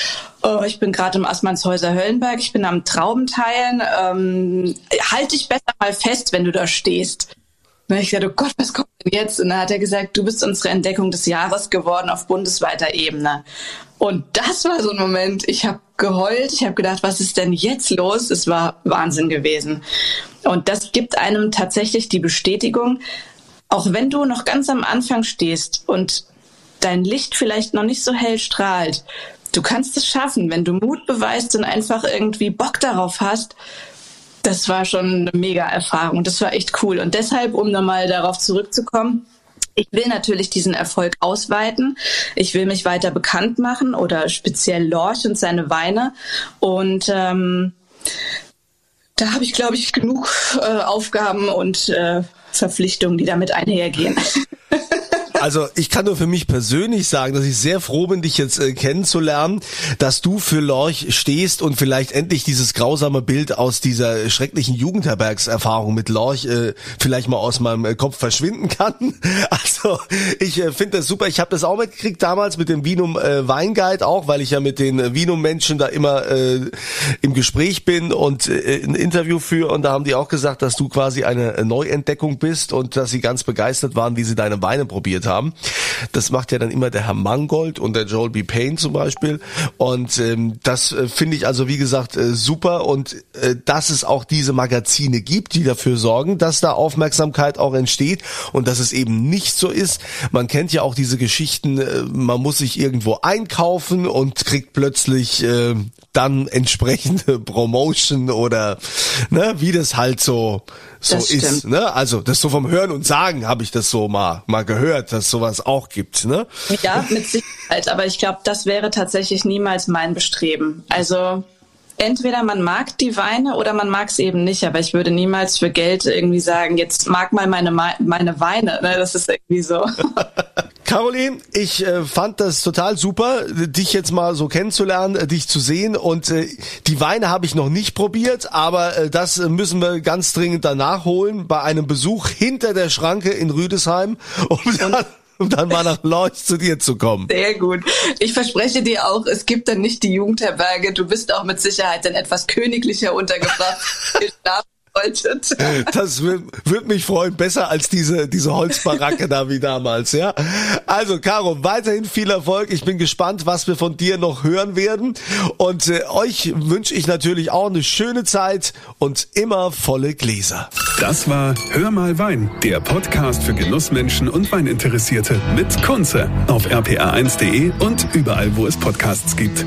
oh, 0.43 0.63
ich 0.65 0.79
bin 0.79 0.93
gerade 0.93 1.19
im 1.19 1.27
Assmannshäuser 1.27 1.95
Höllenberg, 1.95 2.39
ich 2.39 2.53
bin 2.53 2.65
am 2.65 2.85
Traubenteilen, 2.85 3.83
ähm, 4.01 4.75
halt 5.11 5.33
dich 5.33 5.49
besser 5.49 5.73
mal 5.81 5.93
fest, 5.93 6.33
wenn 6.33 6.45
du 6.45 6.53
da 6.53 6.67
stehst. 6.67 7.37
Und 7.89 7.97
ich 7.97 8.11
gesagt, 8.11 8.27
oh 8.27 8.35
Gott, 8.35 8.53
was 8.57 8.73
kommt 8.73 8.89
denn 9.05 9.13
jetzt? 9.13 9.41
Und 9.41 9.51
dann 9.51 9.61
hat 9.61 9.71
er 9.71 9.79
gesagt, 9.79 10.17
du 10.17 10.25
bist 10.25 10.43
unsere 10.43 10.71
Entdeckung 10.71 11.11
des 11.11 11.27
Jahres 11.27 11.71
geworden 11.71 12.11
auf 12.11 12.27
bundesweiter 12.27 12.95
Ebene. 12.95 13.45
Und 13.99 14.25
das 14.33 14.65
war 14.65 14.83
so 14.83 14.91
ein 14.91 14.99
Moment, 14.99 15.49
ich 15.49 15.65
habe 15.65 15.81
geheult, 15.97 16.53
ich 16.53 16.65
habe 16.65 16.75
gedacht, 16.75 17.03
was 17.03 17.21
ist 17.21 17.37
denn 17.37 17.53
jetzt 17.53 17.91
los? 17.91 18.31
Es 18.31 18.47
war 18.47 18.81
Wahnsinn 18.85 19.29
gewesen. 19.29 19.83
Und 20.45 20.69
das 20.69 20.93
gibt 20.93 21.17
einem 21.17 21.51
tatsächlich 21.51 22.09
die 22.09 22.19
Bestätigung, 22.19 23.01
auch 23.69 23.93
wenn 23.93 24.11
du 24.11 24.25
noch 24.25 24.45
ganz 24.45 24.69
am 24.69 24.85
Anfang 24.85 25.23
stehst 25.23 25.85
und 25.87 26.25
dein 26.81 27.05
Licht 27.05 27.35
vielleicht 27.35 27.73
noch 27.73 27.83
nicht 27.83 28.05
so 28.05 28.13
hell 28.13 28.39
strahlt, 28.39 29.05
du 29.57 29.63
kannst 29.63 29.97
es 29.97 30.07
schaffen, 30.07 30.51
wenn 30.51 30.65
du 30.65 30.75
Mut 30.75 31.07
beweist 31.07 31.57
und 31.57 31.65
einfach 31.65 32.05
irgendwie 32.05 32.51
Bock 32.51 32.79
darauf 32.81 33.21
hast. 33.21 33.57
Das 34.43 34.69
war 34.69 34.85
schon 34.85 35.29
eine 35.29 35.31
mega 35.33 35.67
Erfahrung. 35.67 36.23
Das 36.23 36.41
war 36.41 36.53
echt 36.53 36.83
cool. 36.83 36.99
Und 36.99 37.15
deshalb, 37.15 37.55
um 37.55 37.71
nochmal 37.71 38.07
darauf 38.07 38.39
zurückzukommen, 38.39 39.27
ich 39.75 39.89
will 39.91 40.07
natürlich 40.09 40.51
diesen 40.51 40.73
Erfolg 40.73 41.15
ausweiten. 41.21 41.99
Ich 42.35 42.55
will 42.55 42.67
mich 42.67 42.85
weiter 42.85 43.11
bekannt 43.11 43.59
machen 43.59 43.95
oder 43.95 44.29
speziell 44.29 44.89
Lorch 44.89 45.27
und 45.27 45.39
seine 45.39 45.69
Weine. 45.69 46.15
Und 46.61 47.11
ähm, 47.13 47.73
da 49.17 49.33
habe 49.33 49.45
ich, 49.45 49.53
glaube 49.53 49.75
ich, 49.75 49.93
genug 49.93 50.29
äh, 50.61 50.83
Aufgaben 50.83 51.49
und 51.49 51.89
äh, 51.89 52.23
Verpflichtungen, 52.53 53.19
die 53.19 53.25
damit 53.25 53.53
einhergehen. 53.53 54.17
Also 55.41 55.69
ich 55.75 55.91
kann 55.91 56.07
nur 56.07 56.17
für 56.17 56.27
mich 56.27 56.47
persönlich 56.47 57.09
sagen, 57.09 57.35
dass 57.35 57.45
ich 57.45 57.57
sehr 57.57 57.81
froh 57.81 58.07
bin, 58.07 58.23
dich 58.23 58.39
jetzt 58.39 58.59
äh, 58.59 58.73
kennenzulernen, 58.73 59.61
dass 59.99 60.21
du 60.21 60.39
für 60.39 60.61
Lorch 60.61 61.15
stehst 61.15 61.63
und 61.63 61.77
vielleicht 61.77 62.13
endlich 62.13 62.45
dieses 62.45 62.75
grausame 62.75 63.23
Bild 63.23 63.57
aus 63.57 63.81
dieser 63.81 64.29
schrecklichen 64.31 64.75
Jugendherbergserfahrung 64.75 65.95
mit 65.95 66.09
Lorch 66.09 66.47
äh, 66.47 66.75
vielleicht 66.99 67.29
mal 67.29 67.37
aus 67.37 67.61
meinem 67.61 67.85
äh, 67.85 67.95
Kopf 67.95 68.17
verschwinden 68.17 68.69
kann. 68.69 68.95
Also 69.51 69.99
ich 70.41 70.61
äh, 70.61 70.73
finde 70.73 70.99
das 70.99 71.07
super. 71.07 71.27
Ich 71.27 71.41
habe 71.41 71.51
das 71.51 71.65
auch 71.65 71.77
mitgekriegt 71.77 72.23
damals 72.23 72.57
mit 72.57 72.69
dem 72.69 72.85
Vinum 72.85 73.19
äh, 73.19 73.47
Weinguide 73.47 74.07
auch, 74.07 74.29
weil 74.29 74.41
ich 74.41 74.51
ja 74.51 74.61
mit 74.61 74.79
den 74.79 75.15
Vinum 75.15 75.41
Menschen 75.41 75.79
da 75.79 75.87
immer 75.87 76.27
äh, 76.27 76.61
im 77.23 77.35
Gespräch 77.35 77.85
bin 77.85 78.13
und 78.13 78.49
äh, 78.49 78.83
ein 78.83 78.95
Interview 78.95 79.39
führe 79.39 79.73
und 79.73 79.83
da 79.83 79.93
haben 79.93 80.05
die 80.05 80.15
auch 80.15 80.29
gesagt, 80.29 80.63
dass 80.63 80.77
du 80.77 80.89
quasi 80.89 81.25
eine 81.25 81.65
Neuentdeckung 81.65 82.39
bist 82.39 82.73
und 82.73 82.97
dass 82.97 83.11
sie 83.11 83.21
ganz 83.21 83.45
begeistert 83.45 83.95
waren, 83.95 84.17
wie 84.17 84.25
sie 84.25 84.35
deine 84.35 84.61
Weine 84.63 84.87
probiert 84.87 85.26
haben. 85.27 85.53
Das 86.13 86.31
macht 86.31 86.53
ja 86.53 86.59
dann 86.59 86.71
immer 86.71 86.91
der 86.91 87.07
Herr 87.07 87.15
Mangold 87.15 87.79
und 87.79 87.95
der 87.95 88.05
Joel 88.05 88.31
B. 88.31 88.43
Payne 88.43 88.77
zum 88.77 88.93
Beispiel. 88.93 89.41
Und 89.77 90.19
ähm, 90.19 90.59
das 90.63 90.93
äh, 90.93 91.09
finde 91.09 91.37
ich 91.37 91.47
also 91.47 91.69
wie 91.69 91.79
gesagt 91.79 92.17
äh, 92.17 92.35
super 92.35 92.87
und 92.87 93.17
äh, 93.41 93.57
dass 93.65 93.91
es 93.91 94.05
auch 94.05 94.25
diese 94.25 94.53
Magazine 94.53 95.21
gibt, 95.21 95.55
die 95.55 95.65
dafür 95.65 95.97
sorgen, 95.97 96.39
dass 96.39 96.61
da 96.61 96.73
Aufmerksamkeit 96.73 97.59
auch 97.59 97.75
entsteht 97.75 98.23
und 98.53 98.69
dass 98.69 98.79
es 98.79 98.93
eben 98.93 99.29
nicht 99.29 99.57
so 99.57 99.69
ist. 99.69 100.01
Man 100.31 100.47
kennt 100.47 100.73
ja 100.73 100.83
auch 100.83 100.95
diese 100.95 101.19
Geschichten, 101.19 101.79
äh, 101.79 102.03
man 102.11 102.41
muss 102.41 102.59
sich 102.59 102.79
irgendwo 102.79 103.19
einkaufen 103.23 104.07
und 104.07 104.45
kriegt 104.45 104.73
plötzlich 104.73 105.43
äh, 105.43 105.75
dann 106.13 106.49
entsprechende 106.49 107.39
Promotion 107.39 108.31
oder 108.31 108.79
ne, 109.31 109.55
wie 109.59 109.73
das 109.73 109.97
halt 109.97 110.21
so 110.21 110.63
so 111.01 111.17
das 111.17 111.31
ist. 111.31 111.67
Ne? 111.67 111.93
Also 111.93 112.21
das 112.21 112.41
so 112.41 112.49
vom 112.49 112.69
Hören 112.69 112.91
und 112.91 113.07
Sagen 113.07 113.47
habe 113.47 113.63
ich 113.63 113.71
das 113.71 113.91
so 113.91 114.09
mal 114.09 114.43
mal 114.47 114.65
gehört, 114.65 115.13
dass 115.13 115.31
sowas 115.31 115.65
auch 115.65 115.89
gibt. 115.89 116.25
Ne? 116.25 116.47
Ja, 116.83 117.05
mit 117.09 117.27
Sicherheit. 117.27 117.89
Aber 117.89 118.07
ich 118.07 118.19
glaube, 118.19 118.39
das 118.45 118.67
wäre 118.67 118.91
tatsächlich 118.91 119.45
niemals 119.45 119.89
mein 119.89 120.15
Bestreben. 120.15 120.85
Also 120.89 121.45
entweder 121.99 122.43
man 122.43 122.63
mag 122.63 122.97
die 122.99 123.17
Weine 123.17 123.57
oder 123.57 123.73
man 123.73 123.89
mag 123.89 124.09
es 124.09 124.19
eben 124.19 124.45
nicht. 124.45 124.65
Aber 124.65 124.79
ich 124.79 124.95
würde 124.95 125.11
niemals 125.11 125.59
für 125.59 125.71
Geld 125.71 126.07
irgendwie 126.07 126.41
sagen, 126.41 126.77
jetzt 126.77 127.09
mag 127.09 127.33
mal 127.33 127.47
meine 127.47 127.71
meine 127.71 128.41
Weine. 128.41 128.81
Ne? 128.83 128.95
Das 128.97 129.15
ist 129.15 129.29
irgendwie 129.29 129.63
so. 129.63 129.87
Caroline, 130.87 131.39
ich 131.53 131.85
äh, 131.85 132.05
fand 132.05 132.41
das 132.41 132.63
total 132.63 132.97
super, 132.97 133.45
dich 133.49 133.93
jetzt 133.93 134.13
mal 134.13 134.35
so 134.35 134.47
kennenzulernen, 134.47 135.17
äh, 135.17 135.27
dich 135.27 135.49
zu 135.49 135.59
sehen. 135.59 135.97
Und 135.97 136.31
äh, 136.31 136.49
die 136.87 137.01
Weine 137.01 137.29
habe 137.29 137.45
ich 137.45 137.55
noch 137.55 137.69
nicht 137.69 137.95
probiert, 137.95 138.53
aber 138.53 138.97
äh, 138.97 139.11
das 139.11 139.39
müssen 139.39 139.81
wir 139.81 140.01
ganz 140.01 140.33
dringend 140.33 140.65
danach 140.65 141.05
holen 141.05 141.49
bei 141.49 141.61
einem 141.61 141.87
Besuch 141.87 142.29
hinter 142.29 142.73
der 142.73 142.89
Schranke 142.89 143.31
in 143.31 143.51
Rüdesheim. 143.51 144.17
Um 144.49 144.79
dann 144.79 145.05
um 145.39 145.51
dann 145.51 145.69
mal 145.69 145.85
nach 145.85 146.03
Lorch 146.03 146.35
zu 146.35 146.57
dir 146.57 146.79
zu 146.79 146.97
kommen. 146.97 147.27
Sehr 147.31 147.59
gut. 147.59 147.81
Ich 148.21 148.33
verspreche 148.33 148.83
dir 148.83 149.07
auch, 149.07 149.27
es 149.27 149.45
gibt 149.45 149.69
dann 149.69 149.81
nicht 149.81 150.03
die 150.03 150.13
Jugendherberge. 150.13 150.95
Du 150.95 151.07
bist 151.07 151.35
auch 151.35 151.45
mit 151.45 151.61
Sicherheit 151.61 152.05
dann 152.05 152.15
etwas 152.15 152.47
königlicher 152.47 153.13
untergebracht. 153.13 153.79
bedeutet. 154.97 155.57
Das 155.93 156.23
würde 156.23 156.87
mich 156.87 157.05
freuen, 157.05 157.35
besser 157.35 157.71
als 157.71 157.89
diese, 157.89 158.29
diese 158.29 158.55
Holzbaracke 158.55 159.29
da 159.29 159.49
wie 159.49 159.61
damals, 159.61 160.13
ja. 160.13 160.35
Also, 160.87 161.21
Caro, 161.21 161.63
weiterhin 161.63 162.05
viel 162.05 162.31
Erfolg. 162.31 162.71
Ich 162.71 162.85
bin 162.85 162.99
gespannt, 162.99 163.47
was 163.47 163.67
wir 163.67 163.77
von 163.77 163.97
dir 163.97 164.19
noch 164.19 164.45
hören 164.45 164.77
werden. 164.77 165.15
Und 165.57 165.89
äh, 165.89 166.03
euch 166.09 166.53
wünsche 166.57 166.95
ich 166.95 167.07
natürlich 167.07 167.51
auch 167.51 167.69
eine 167.69 167.83
schöne 167.83 168.25
Zeit 168.25 168.73
und 168.99 169.29
immer 169.35 169.71
volle 169.73 170.15
Gläser. 170.15 170.69
Das 171.01 171.29
war 171.29 171.55
Hör 171.71 171.91
mal 171.91 172.19
Wein, 172.19 172.51
der 172.63 172.81
Podcast 172.81 173.43
für 173.43 173.55
Genussmenschen 173.55 174.29
und 174.29 174.51
Weininteressierte 174.53 175.41
mit 175.55 175.83
Kunze 175.83 176.31
auf 176.49 176.67
rpa1.de 176.67 177.73
und 177.81 178.07
überall, 178.15 178.57
wo 178.57 178.67
es 178.67 178.77
Podcasts 178.77 179.37
gibt. 179.37 179.65